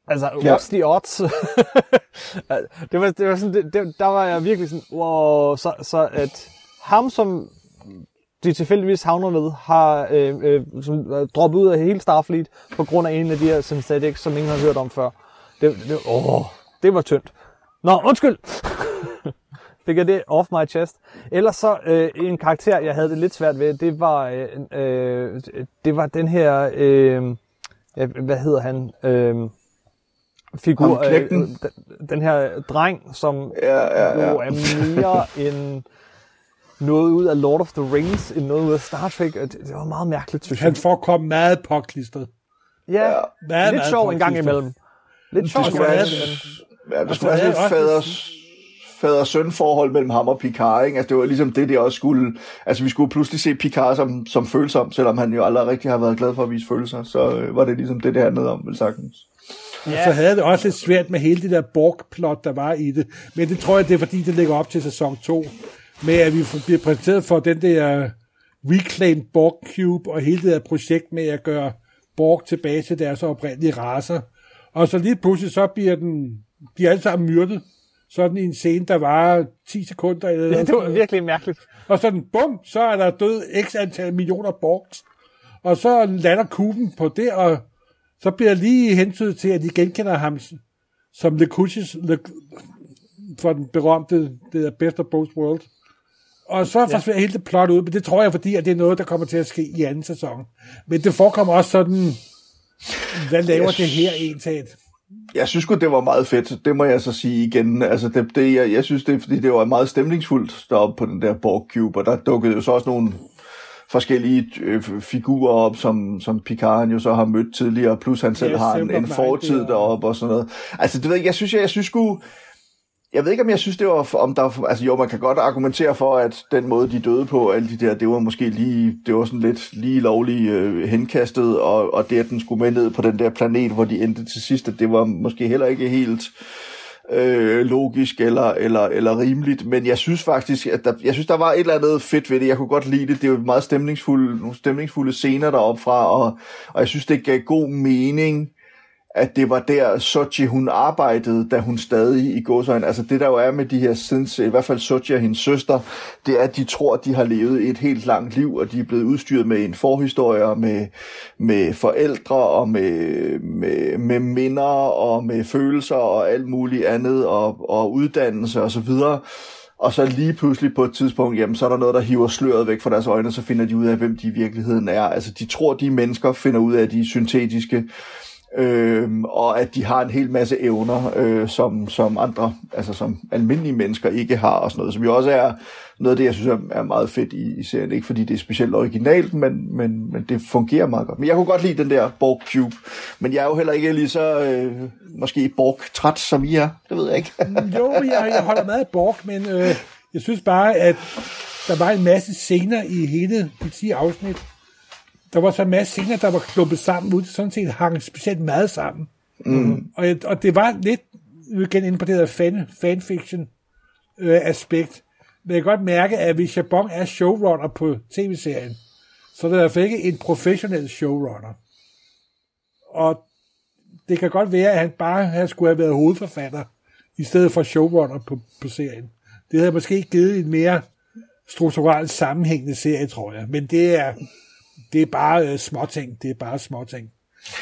[0.08, 0.56] Altså, ja.
[0.56, 1.16] what's the odds?
[2.92, 6.08] det var, det var sådan, det, det, der var jeg virkelig sådan, wow, så, så
[6.12, 6.48] at
[6.82, 7.48] ham, som
[8.44, 13.08] de tilfældigvis havner ved, har øh, øh, som, droppet ud af hele Starfleet på grund
[13.08, 15.10] af en af de her synthetics, som ingen har hørt om før.
[15.60, 16.42] Det, det, åh,
[16.82, 17.32] det var tyndt.
[17.82, 18.38] Nå, undskyld!
[19.86, 20.96] Fik jeg det off my chest.
[21.32, 25.42] Ellers så øh, en karakter, jeg havde det lidt svært ved, det var, øh, øh,
[25.84, 27.36] det var den her, øh,
[27.96, 28.90] ja, hvad hedder han?
[29.02, 29.36] Øh,
[30.56, 31.58] figur, øh, den,
[32.08, 34.30] den her dreng, som ja, ja, ja.
[34.30, 34.50] jo er
[34.96, 35.82] mere end
[36.80, 39.34] noget ud af Lord of the Rings, end noget ud af Star Trek.
[39.34, 40.66] Det, det var meget mærkeligt, synes jeg.
[40.66, 42.28] Han forekom meget påklistret.
[42.88, 43.20] Ja, ja.
[43.48, 44.72] Meget, lidt sjov en gang imellem.
[45.32, 46.36] Lidt sjov en gang imellem.
[46.92, 48.30] Ja, der skulle være et faders,
[49.00, 50.98] fader-søn forhold mellem ham og Picard, ikke?
[50.98, 52.32] Altså, det var ligesom det, det også skulle...
[52.66, 55.98] Altså, vi skulle pludselig se Picard som, som følsom, selvom han jo aldrig rigtig har
[55.98, 58.62] været glad for at vise følelser, så øh, var det ligesom det, det handlede om,
[58.66, 59.16] vel sagtens.
[59.86, 60.04] Ja.
[60.04, 63.06] Så havde det også lidt svært med hele det der Borg-plot, der var i det.
[63.34, 65.44] Men det tror jeg, det er fordi, det ligger op til sæson 2.
[66.02, 68.10] Med at vi bliver præsenteret for den der
[68.64, 71.72] Reclaimed Borg Cube, og hele det der projekt med at gøre
[72.16, 74.20] Borg tilbage til deres oprindelige raser.
[74.74, 76.30] Og så lige pludselig, så bliver den
[76.78, 77.62] de er alle sammen myrdet.
[78.10, 80.28] Sådan i en scene, der var 10 sekunder.
[80.28, 81.58] Eller ja, det var virkelig mærkeligt.
[81.88, 85.02] Og sådan, bum, så er der død x antal millioner borgs.
[85.62, 87.58] Og så lander kuben på det, og
[88.22, 90.38] så bliver lige hentydet til, at de genkender ham
[91.12, 92.18] som Lekuchis Le,
[93.38, 95.64] for den berømte, det er Best of Both Worlds.
[96.48, 97.20] Og så forsvinder ja.
[97.20, 99.26] hele det plot ud, men det tror jeg, fordi at det er noget, der kommer
[99.26, 100.44] til at ske i anden sæson.
[100.86, 102.12] Men det forekommer også sådan,
[103.28, 103.76] hvad laver yes.
[103.76, 104.76] det her ensat?
[105.34, 106.64] Jeg synes godt det var meget fedt.
[106.64, 107.82] Det må jeg så sige igen.
[107.82, 111.12] Altså, det, det, jeg, jeg synes, det er, fordi det var meget stemningsfuldt deroppe på
[111.12, 113.12] den der Borg Cube, og der dukkede jo så også nogle
[113.90, 118.58] forskellige øh, figurer op, som, som Picard jo så har mødt tidligere, plus han selv
[118.58, 120.48] har en, en fortid deroppe og sådan noget.
[120.78, 122.20] Altså, det ved jeg, jeg synes, jeg, jeg synes sgu,
[123.12, 125.38] jeg ved ikke, om jeg synes, det var, om der, altså jo, man kan godt
[125.38, 128.98] argumentere for, at den måde, de døde på, alle de der, det var måske lige,
[129.06, 132.70] det var sådan lidt lige lovligt øh, henkastet, og, og det, at den skulle med
[132.70, 135.88] ned på den der planet, hvor de endte til sidst, det var måske heller ikke
[135.88, 136.22] helt
[137.12, 141.36] øh, logisk eller, eller, eller rimeligt, men jeg synes faktisk, at der, jeg synes, der
[141.36, 142.46] var et eller andet fedt ved det.
[142.46, 143.22] Jeg kunne godt lide det.
[143.22, 146.38] Det var meget stemningsfulde, nogle stemningsfulde scener deroppe fra, og,
[146.68, 148.48] og jeg synes, det gav god mening,
[149.14, 152.86] at det var der Sochi hun arbejdede, da hun stadig i gåsøjne.
[152.86, 155.38] Altså det der jo er med de her sins, i hvert fald Sochi og hendes
[155.38, 155.80] søster,
[156.26, 158.80] det er, at de tror, at de har levet et helt langt liv, og de
[158.80, 160.86] er blevet udstyret med en forhistorie, og med,
[161.38, 167.70] med forældre, og med, med, med minder, og med følelser, og alt muligt andet, og,
[167.70, 169.20] og uddannelse og så videre.
[169.78, 172.66] Og så lige pludselig på et tidspunkt, jamen, så er der noget, der hiver sløret
[172.66, 175.02] væk fra deres øjne, og så finder de ud af, hvem de i virkeligheden er.
[175.02, 177.84] Altså, de tror, de mennesker finder ud af, at de er syntetiske,
[178.58, 183.18] øh, og at de har en hel masse evner, øh, som, som andre, altså som
[183.32, 185.52] almindelige mennesker ikke har, og sådan noget, som jo også er
[185.98, 188.38] noget af det, jeg synes er, meget fedt i, i serien, ikke fordi det er
[188.38, 191.18] specielt originalt, men, men, men det fungerer meget godt.
[191.18, 192.76] Men jeg kunne godt lide den der Borg Cube,
[193.18, 194.72] men jeg er jo heller ikke lige så, øh,
[195.18, 197.32] måske Borg-træt, som I er, det ved jeg ikke.
[197.38, 199.74] Mm, jo, jeg, jeg holder meget af Borg, men øh,
[200.14, 200.96] jeg synes bare, at
[201.68, 204.36] der var en masse scener i hele de 10 afsnit,
[205.32, 208.40] der var så en masse scener, der var klumpet sammen, ud sådan set hang specielt
[208.40, 209.08] meget sammen.
[209.46, 209.92] Mm.
[209.94, 211.00] Og, og det var lidt,
[211.50, 213.48] igen inde på det der fan, fanfiction
[214.18, 215.02] øh, aspekt,
[215.44, 218.76] men jeg kan godt mærke, at hvis Chabon er showrunner på tv-serien,
[219.34, 221.52] så er det i hvert fald ikke en professionel showrunner.
[222.90, 223.22] Og
[224.08, 226.64] det kan godt være, at han bare han skulle have været hovedforfatter,
[227.16, 229.10] i stedet for showrunner på, på serien.
[229.50, 230.82] Det havde måske givet en mere
[231.48, 233.46] strukturelt sammenhængende serie, tror jeg.
[233.48, 234.14] Men det er,
[234.92, 236.22] det er bare øh, småting.
[236.22, 237.08] Det er bare småting.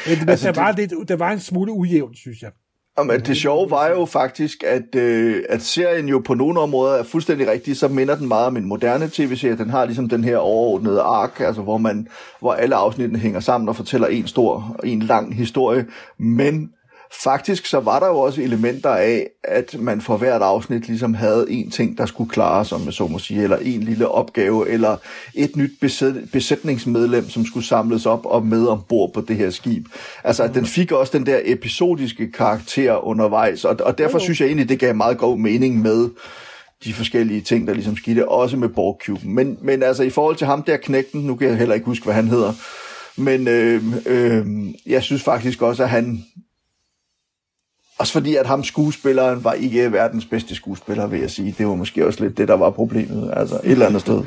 [0.06, 0.62] Men altså, der, det...
[0.62, 2.50] var lidt, der var en smule ujævnt, synes jeg.
[2.98, 7.02] Jamen, det sjove var jo faktisk, at, øh, at serien jo på nogle områder er
[7.02, 9.58] fuldstændig rigtig, så minder den meget om en moderne tv-serie.
[9.58, 12.08] Den har ligesom den her overordnede ark, altså hvor, man,
[12.40, 15.86] hvor alle afsnittene hænger sammen og fortæller en stor, en lang historie.
[16.18, 16.70] Men
[17.12, 21.46] faktisk så var der jo også elementer af, at man for hvert afsnit ligesom havde
[21.48, 24.96] en ting, der skulle klare, som jeg så må sige, eller en lille opgave, eller
[25.34, 25.70] et nyt
[26.32, 29.86] besætningsmedlem, som skulle samles op og med ombord på det her skib.
[30.24, 34.46] Altså, at den fik også den der episodiske karakter undervejs, og, og derfor synes jeg
[34.46, 36.08] egentlig, det gav meget god mening med
[36.84, 40.46] de forskellige ting, der ligesom skete, også med Borg Men, men altså, i forhold til
[40.46, 42.52] ham der knægten, nu kan jeg heller ikke huske, hvad han hedder,
[43.16, 44.46] men øh, øh,
[44.86, 46.24] jeg synes faktisk også, at han
[47.98, 51.54] også fordi, at ham skuespilleren var ikke verdens bedste skuespiller, vil jeg sige.
[51.58, 53.32] Det var måske også lidt det, der var problemet.
[53.36, 54.24] Altså et eller andet sted.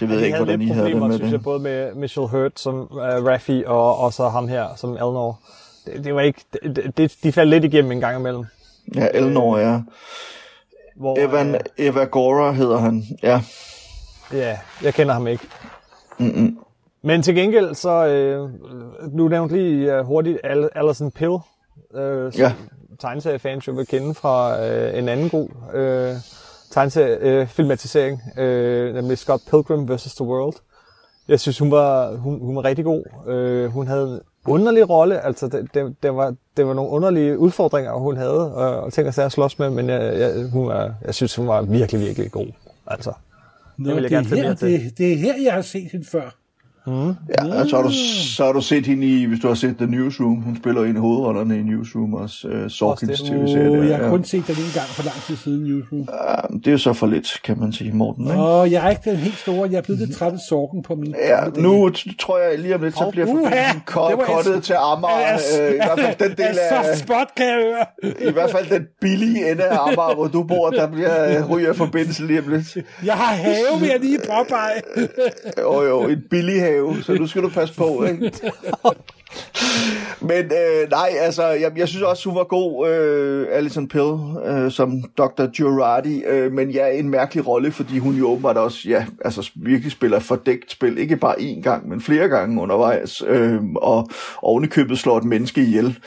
[0.00, 1.42] Det ved jeg ikke, hvordan I havde det med synes det.
[1.42, 5.40] både med Michelle Hurt som uh, Raffi, og, og så ham her som Elnor.
[5.86, 8.44] Det, det var ikke, det, det, de faldt lidt igennem en gang imellem.
[8.94, 9.80] Ja, Elnor, ja.
[10.96, 13.42] Hvor, Evan, øh, Eva Gora hedder han, ja.
[14.32, 15.44] Ja, jeg kender ham ikke.
[16.18, 16.58] Mm-mm.
[17.02, 18.50] Men til gengæld, så, øh,
[19.12, 20.38] nu nævnte lige uh, hurtigt
[20.74, 21.36] Alison Pill,
[21.94, 22.52] øh, som, ja
[23.02, 26.14] tegneseriefans jo vil kende fra øh, en anden god øh,
[26.70, 30.14] tegneseriefilmatisering, øh, øh, nemlig Scott Pilgrim vs.
[30.14, 30.54] The World.
[31.28, 33.04] Jeg synes, hun var, hun, hun var rigtig god.
[33.28, 37.38] Øh, hun havde en underlig rolle, altså det, det, det, var, det var nogle underlige
[37.38, 41.14] udfordringer, hun havde, og, og ting at slås med, men jeg, jeg, hun var, jeg
[41.14, 42.46] synes, hun var virkelig, virkelig god.
[42.86, 43.12] Altså,
[43.76, 46.06] Nå, det, vil jeg det, gerne her, det, det er her, jeg har set hende
[46.06, 46.41] før.
[46.86, 47.08] Mm.
[47.28, 47.90] Ja, så har, du,
[48.36, 50.96] så har du set hende i, hvis du har set The Newsroom, hun spiller en
[50.96, 53.70] af hovedrollerne i Newsroom, også uh, Sorkins tv-serie.
[53.70, 56.00] Oh, jeg har kun set den en gang for lang tid siden, Newsroom.
[56.00, 58.30] Uh, det er så for lidt, kan man sige, Morten.
[58.30, 60.82] Åh, oh, jeg er ikke den helt store, jeg er blevet lidt træt af Sorken
[60.82, 65.34] på min Ja, nu tror jeg lige om lidt, så bliver forbindelsen kottet til Amager.
[65.34, 66.96] Uh, I hvert fald den del af...
[66.96, 67.84] spot, kan jeg høre.
[68.28, 71.72] I hvert fald den billige ende af Amager, hvor du bor, der bliver uh, ryger
[71.72, 72.76] forbindelsen lige om lidt.
[73.04, 74.82] Jeg har have, vil jeg lige påpege.
[75.58, 78.32] jo, jo, en billig have have, så nu skal du passe på, ikke?
[80.20, 84.14] Men øh, nej, altså, jeg, jeg synes også, hun var god, øh, Alison Pill,
[84.46, 85.46] øh, som Dr.
[85.46, 89.92] Girardi, øh, men ja, en mærkelig rolle, fordi hun jo åbenbart også, ja, altså virkelig
[89.92, 94.08] spiller fordækt spil, ikke bare én gang, men flere gange undervejs, øh, og
[94.42, 95.98] ovenikøbet slår et menneske ihjel.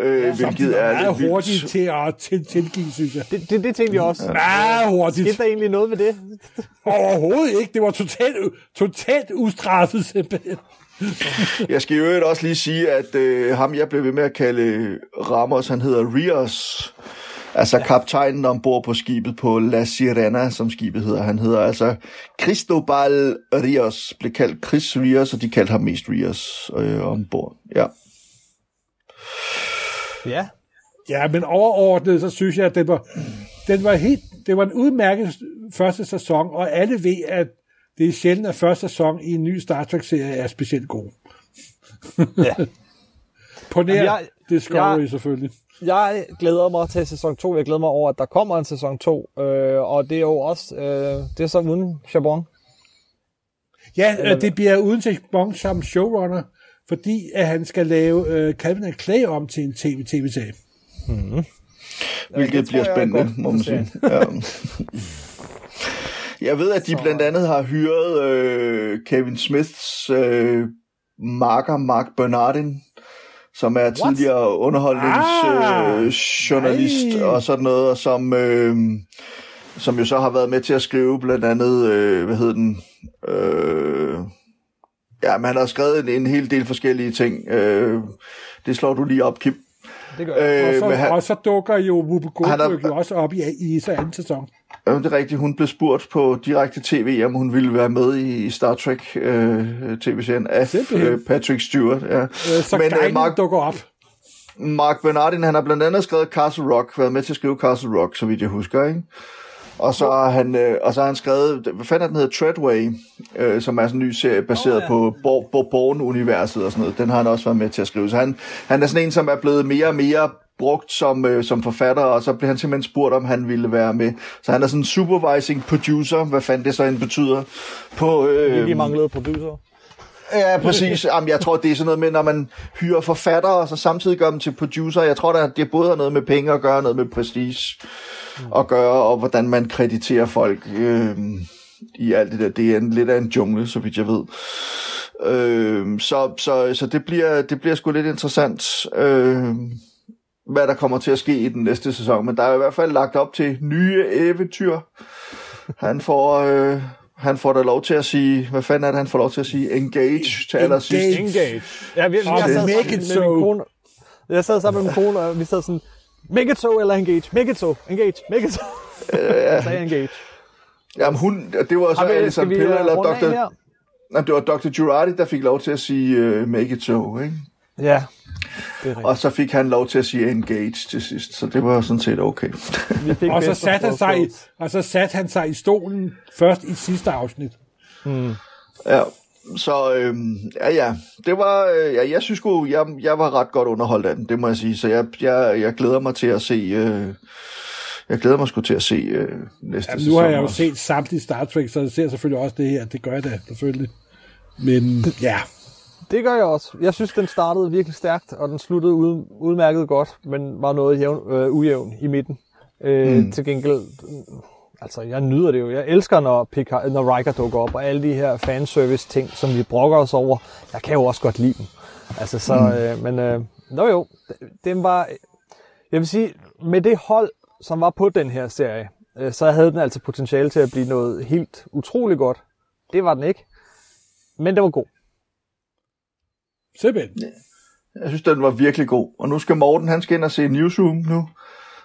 [0.00, 3.24] Øh, ja, hvilket er, er hurtigt til at til, tilgive, synes jeg.
[3.30, 4.32] Det, det, det tænkte jeg også.
[4.32, 5.28] Ja, hurtigt.
[5.28, 6.16] Skete der egentlig noget ved det?
[6.84, 7.72] Overhovedet ikke.
[7.72, 8.36] Det var totalt,
[8.76, 10.56] totalt ustraffet simpelthen.
[11.68, 14.98] Jeg skal jo også lige sige, at øh, ham, jeg blev ved med at kalde
[15.30, 16.94] Ramos, han hedder Rios.
[17.54, 17.86] Altså ja.
[17.86, 21.22] kaptajnen ombord på skibet på La Sirena, som skibet hedder.
[21.22, 21.94] Han hedder altså
[22.42, 27.56] Cristobal Rios, blev kaldt Chris Rios, og de kaldte ham mest Rios øh, ombord.
[27.76, 27.86] Ja.
[30.26, 30.46] Ja.
[31.08, 33.06] Ja, men overordnet, så synes jeg, at det var,
[33.66, 35.34] den var helt, det var en udmærket
[35.74, 37.48] første sæson, og alle ved, at
[37.98, 41.10] det er sjældent, at første sæson i en ny Star Trek-serie er specielt god.
[42.18, 42.54] ja.
[43.70, 45.50] På nær jeg, Discovery jeg, selvfølgelig.
[45.82, 47.56] Jeg glæder mig til sæson 2.
[47.56, 49.30] Jeg glæder mig over, at der kommer en sæson 2.
[49.38, 52.42] Øh, og det er jo også, øh, det er så uden Chabon.
[53.96, 56.42] Ja, Eller, det bliver uden Chabon som showrunner,
[56.88, 60.52] fordi at han skal lave øh, Calvin and Clay om til en tv-tv-serie.
[61.08, 61.44] Mm.
[62.30, 63.90] Hvilket tror bliver spændende, må man sige.
[64.02, 64.20] Ja.
[66.42, 70.64] Jeg ved, at de blandt andet har hyret øh, Kevin Smiths øh,
[71.18, 72.82] marker, Mark Bernardin,
[73.54, 77.22] som er tidligere underholdningsjournalist øh, journalist ej.
[77.22, 78.76] og sådan noget, og som, øh,
[79.76, 82.82] som jo så har været med til at skrive blandt andet, øh, hvad hedder den,
[83.28, 84.18] øh,
[85.22, 87.48] ja, men han har skrevet en, en hel del forskellige ting.
[87.48, 88.00] Øh,
[88.66, 89.54] det slår du lige op, Kim.
[90.18, 90.68] Det gør jeg.
[90.68, 93.80] Og, så, han- og så dukker jo Whoopi er- Goldberg jo også op i, i
[93.80, 94.48] så anden sæson.
[94.86, 95.40] Ja, det er rigtigt.
[95.40, 99.66] Hun blev spurgt på direkte tv, om hun ville være med i, Star Trek øh,
[100.00, 101.08] tv-serien af Simpelthen.
[101.12, 102.02] øh, Patrick Stewart.
[102.02, 102.22] Ja.
[102.22, 102.28] Øh,
[102.62, 103.74] så Men, øh, Mark- dukker op.
[104.56, 108.00] Mark Bernardin, han har blandt andet skrevet Castle Rock, været med til at skrive Castle
[108.00, 109.02] Rock, så vidt jeg husker, ikke?
[109.78, 112.90] Og så har han, øh, og så har han skrevet, hvad fanden den hedder, Treadway,
[113.36, 114.88] øh, som er sådan en ny serie baseret oh, ja.
[114.88, 116.98] på Bo- Bo- Bourne-universet og sådan noget.
[116.98, 118.10] Den har han også været med til at skrive.
[118.10, 121.44] Så han, han er sådan en, som er blevet mere og mere brugt som, øh,
[121.44, 124.12] som forfatter, og så blev han simpelthen spurgt, om han ville være med.
[124.42, 127.42] Så han er sådan en supervising producer, hvad fanden det så end betyder.
[127.96, 129.71] På, øh, Fordi de manglede producer.
[130.32, 131.04] Ja, præcis.
[131.14, 132.48] Jamen, jeg tror, det er sådan noget med, når man
[132.80, 135.02] hyrer forfattere, og så samtidig gør dem til producer.
[135.02, 137.86] Jeg tror, at det både har noget med penge at gøre, noget med prestige
[138.56, 141.16] at gøre, og hvordan man krediterer folk øh,
[141.94, 142.48] i alt det der.
[142.48, 144.22] Det er en, lidt af en jungle, så vidt jeg ved.
[145.24, 149.54] Øh, så, så, så det bliver, det bliver sgu lidt interessant, øh,
[150.46, 152.26] hvad der kommer til at ske i den næste sæson.
[152.26, 154.78] Men der er i hvert fald lagt op til nye eventyr.
[155.78, 156.38] Han får...
[156.38, 156.82] Øh,
[157.22, 159.40] han får da lov til at sige, hvad fanden er det, han får lov til
[159.40, 159.72] at sige?
[159.72, 161.18] Engage til allersidst.
[161.18, 161.62] Engage.
[161.96, 163.34] Ja, vi, jeg, Og sad make sammen it med so.
[163.34, 163.64] min kone.
[164.28, 165.80] Jeg sad sammen med min kone, og vi sad sådan,
[166.30, 168.60] make it so eller engage, make it so, engage, make it so.
[169.12, 170.08] Jeg sagde engage.
[170.98, 173.48] Jamen hun, det var så Alison skal vi, Pill øh, eller Dr.
[174.12, 174.68] Nej, det var Dr.
[174.68, 177.34] Girardi, der fik lov til at sige uh, make it so, ikke?
[177.78, 178.02] Ja.
[179.04, 182.00] Og så fik han lov til at sige engage til sidst, så det var sådan
[182.00, 182.48] set okay.
[183.30, 184.28] Og så, satte han sig, i-
[184.60, 187.52] og så satte han sig i stolen først i sidste afsnit.
[188.86, 189.02] ja,
[189.56, 190.94] så øhm, ja, ja,
[191.26, 194.24] det var, øh, ja, jeg synes sgu, jeg, jeg var ret godt underholdt af den,
[194.24, 197.06] det må jeg sige, så jeg, jeg, jeg glæder mig til at se, øh,
[198.08, 199.28] jeg glæder mig sgu til at se øh,
[199.62, 200.54] næste Jamen, sæson nu har jeg jo også.
[200.54, 202.84] set samtlige Star Trek, så jeg ser selvfølgelig også det her.
[202.84, 203.90] Det gør jeg da, selvfølgelig.
[204.58, 205.40] Men ja,
[206.12, 206.76] Det gør jeg også.
[206.80, 211.00] Jeg synes, den startede virkelig stærkt, og den sluttede ud, udmærket godt, men var noget
[211.00, 212.38] jævn, øh, ujævn i midten.
[212.80, 213.32] Øh, mm.
[213.32, 213.80] Til gengæld,
[214.80, 215.70] altså jeg nyder det jo.
[215.70, 219.62] Jeg elsker, når, Picard, når Riker dukker op, og alle de her fanservice-ting, som vi
[219.62, 220.38] brokker os over.
[220.72, 221.66] Jeg kan jo også godt lide dem.
[222.20, 222.66] Altså, så, mm.
[222.66, 223.40] øh, men øh,
[223.70, 224.06] nå jo,
[224.64, 225.08] den var,
[225.92, 228.88] jeg vil sige, med det hold, som var på den her serie,
[229.18, 232.42] øh, så havde den altså potentiale til at blive noget helt utroligt godt.
[232.92, 233.44] Det var den ikke,
[234.38, 234.86] men det var god.
[236.80, 237.32] Simpelthen.
[238.00, 240.48] Jeg synes, den var virkelig god, og nu skal Morten, han skal ind og se
[240.48, 241.28] Newsroom nu,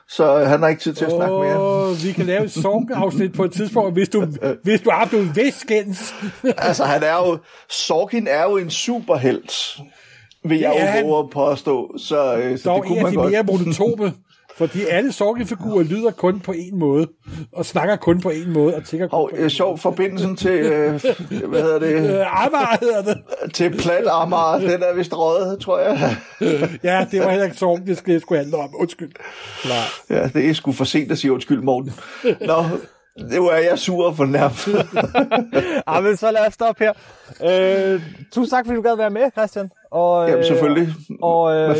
[0.09, 1.95] så øh, han har ikke tid til at snakke mere.
[2.03, 4.27] Vi kan lave et sorgenafsnit på et tidspunkt, hvis du,
[4.63, 6.15] hvis du har du vil skændes.
[6.57, 7.37] Altså, han er jo...
[7.69, 9.53] Sorkin er jo en superhelt,
[10.43, 10.85] vil jeg jo
[11.21, 11.29] han.
[11.31, 11.97] påstå.
[11.97, 13.31] Så, øh, så Dog det kunne en af man de godt.
[13.31, 14.13] mere monotome.
[14.57, 17.07] Fordi alle sorgenfigurer lyder kun på en måde,
[17.53, 20.51] og snakker kun på en måde, og tænker kun Og på øh, sjov forbindelsen til,
[20.51, 20.91] øh,
[21.49, 22.19] hvad hedder det.
[22.19, 23.17] Øh, Amager hedder det.
[23.53, 26.15] til plat Amager, den er vist røget, tror jeg.
[26.83, 28.69] Ja, det var heller ikke sorgen, det skulle, skulle handle om.
[28.75, 29.11] Undskyld.
[30.09, 31.93] Ja, det er sgu for sent at sige undskyld, Morten.
[32.41, 32.63] Nå,
[33.31, 34.87] nu er jeg sur og fornærmet.
[35.87, 36.93] Ja, men så lad os stoppe her.
[37.93, 38.01] Øh,
[38.33, 39.69] tusind tak, fordi du gad være med, Christian.
[39.91, 40.93] Og, øh, Jamen, selvfølgelig.
[41.21, 41.75] Og øh,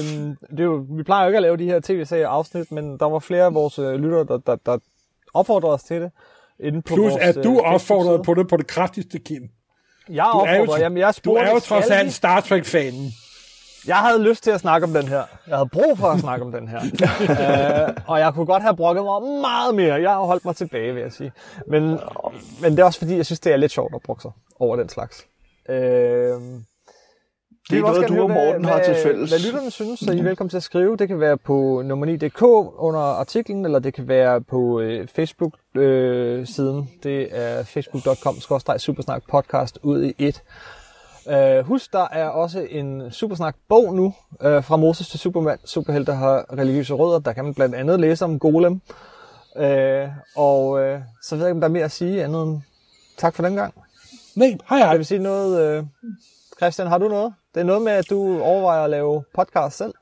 [0.52, 3.06] det er jo, vi plejer jo ikke at lave de her tv-serier afsnit, men der
[3.06, 4.78] var flere af vores øh, lyttere, der, der, der
[5.34, 6.12] opfordrede os til det.
[6.60, 9.44] Inde på Plus, vores, at øh, du opfordrede på det på det kraftigste, Kim.
[10.10, 13.12] Jeg Du er jo, opfordrede, jamen jeg du er jo trods alt Star Trek-fanen.
[13.88, 15.24] Jeg havde lyst til at snakke om den her.
[15.48, 16.82] Jeg havde brug for at snakke om den her.
[17.90, 19.94] øh, og jeg kunne godt have brokket mig meget mere.
[20.02, 21.32] Jeg har holdt mig tilbage, vil jeg sige.
[21.68, 21.84] Men,
[22.62, 24.76] men det er også fordi, jeg synes, det er lidt sjovt at brokke sig over
[24.76, 25.26] den slags.
[25.70, 26.34] Øh,
[27.70, 29.30] Det er noget, du og Morten har til fælles.
[29.30, 30.98] Hvad lytterne synes, så I er velkommen til at skrive.
[30.98, 32.42] Det kan være på nummer 9.dk
[32.78, 36.78] under artiklen, eller det kan være på øh, Facebook-siden.
[36.78, 40.44] Øh, det er facebook.com-supersnak podcast ud i et.
[41.26, 45.58] Uh, husk, der er også en Supersnak-bog nu, uh, fra Moses til Superman.
[45.66, 47.20] Superhelte har religiøse rødder.
[47.20, 48.82] Der kan man blandt andet læse om Golem.
[49.56, 49.64] Uh,
[50.36, 52.62] og uh, så ved jeg ikke, om der er mere at sige andet end
[53.18, 53.74] tak for den gang.
[54.36, 54.88] Nej, hej hej.
[54.88, 55.80] Jeg vil sige noget...
[55.80, 55.86] Uh,
[56.58, 57.34] Christian, har du noget?
[57.58, 59.94] Det er noget med, at du overvejer at lave podcast selv.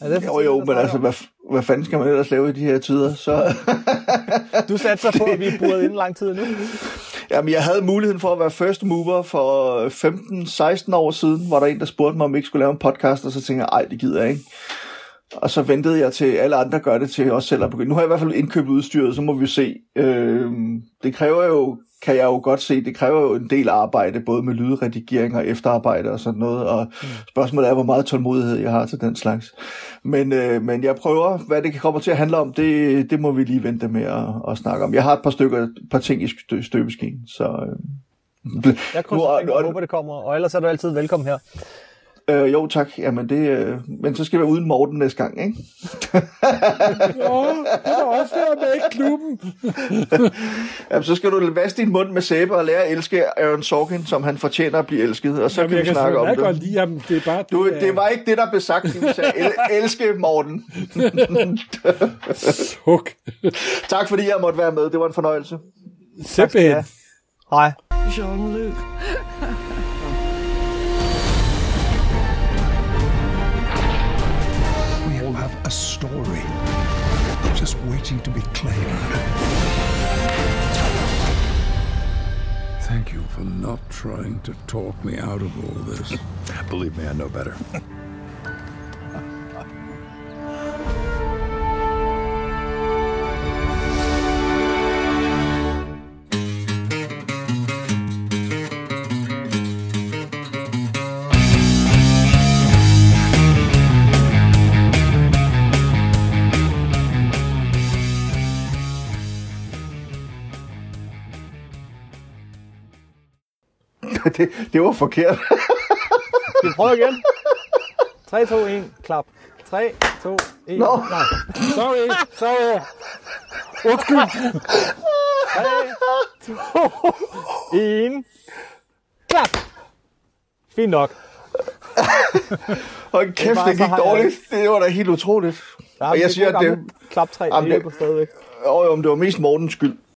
[0.00, 1.12] Er det Jo, jo, men altså, hvad,
[1.50, 3.14] hvad fanden skal man ellers lave i de her tider?
[3.14, 3.54] Så,
[4.68, 6.42] Du satser på, at vi er buret inden lang tid nu.
[7.30, 9.86] Jamen, jeg havde muligheden for at være first mover for
[10.88, 12.78] 15-16 år siden, var der en, der spurgte mig, om jeg ikke skulle lave en
[12.78, 14.44] podcast, og så tænkte jeg, ej, det gider jeg ikke.
[15.36, 17.88] Og så ventede jeg til, alle andre gør det til os selv at begynde.
[17.88, 19.76] Nu har jeg i hvert fald indkøbt udstyret, så må vi se.
[19.96, 20.50] Øh,
[21.02, 24.42] det kræver jo, kan jeg jo godt se, det kræver jo en del arbejde, både
[24.42, 26.66] med lydredigering og efterarbejde og sådan noget.
[26.68, 27.08] Og mm.
[27.28, 29.54] spørgsmålet er, hvor meget tålmodighed jeg har til den slags.
[30.02, 33.32] Men, øh, men jeg prøver, hvad det kommer til at handle om, det, det må
[33.32, 34.94] vi lige vente med at, at snakke om.
[34.94, 37.44] Jeg har et par stykker, et par ting i stø, støbeskeen, så...
[37.44, 37.76] Øh,
[38.94, 41.38] jeg krydser fingre og håber, det kommer, og ellers er du altid velkommen her.
[42.30, 42.88] Øh, jo, tak.
[42.98, 45.54] Jamen, det, øh, men så skal jeg være uden Morten næste gang, ikke?
[47.24, 47.44] jo,
[47.84, 49.40] det er også være med i klubben.
[50.90, 54.06] Jamen, så skal du vaske din mund med sæbe og lære at elske Aaron Sorkin,
[54.06, 56.38] som han fortjener at blive elsket, og så Jamen, kan vi snakke om det.
[56.38, 57.00] Godt lide ham.
[57.00, 59.52] Det, er bare, du, det, det var ikke det, der blev sagt, du sagde, el-
[59.82, 60.64] elske Morten.
[62.84, 63.10] Huk.
[63.88, 64.90] tak fordi jeg måtte være med.
[64.90, 65.58] Det var en fornøjelse.
[66.26, 66.84] Simpelthen.
[67.50, 67.72] Hej.
[67.92, 68.74] Jean-Luc.
[75.70, 76.42] A story
[77.54, 78.76] just waiting to be claimed.
[82.80, 86.18] Thank you for not trying to talk me out of all this.
[86.68, 87.56] Believe me, I know better.
[114.36, 115.38] det, det var forkert.
[116.62, 117.22] Vi prøve igen?
[118.30, 119.26] 3, 2, 1, klap.
[119.70, 119.92] 3,
[120.22, 120.36] 2,
[120.66, 120.78] 1.
[120.78, 120.96] Nå.
[121.10, 121.20] Nej.
[121.74, 122.80] Sorry, sorry.
[123.84, 124.16] Undskyld.
[125.54, 125.62] 3,
[127.72, 128.24] 2, 1.
[129.28, 129.48] Klap.
[130.76, 131.10] Fint nok.
[133.12, 134.34] Hold kæft, det, det gik dårligt.
[134.50, 135.62] Det var da helt utroligt.
[136.00, 136.78] Ja, og jeg siger, at det...
[137.10, 138.28] Klap 3, det hjælper stadigvæk.
[138.66, 139.96] Jo, jo, men det var mest Mortens skyld.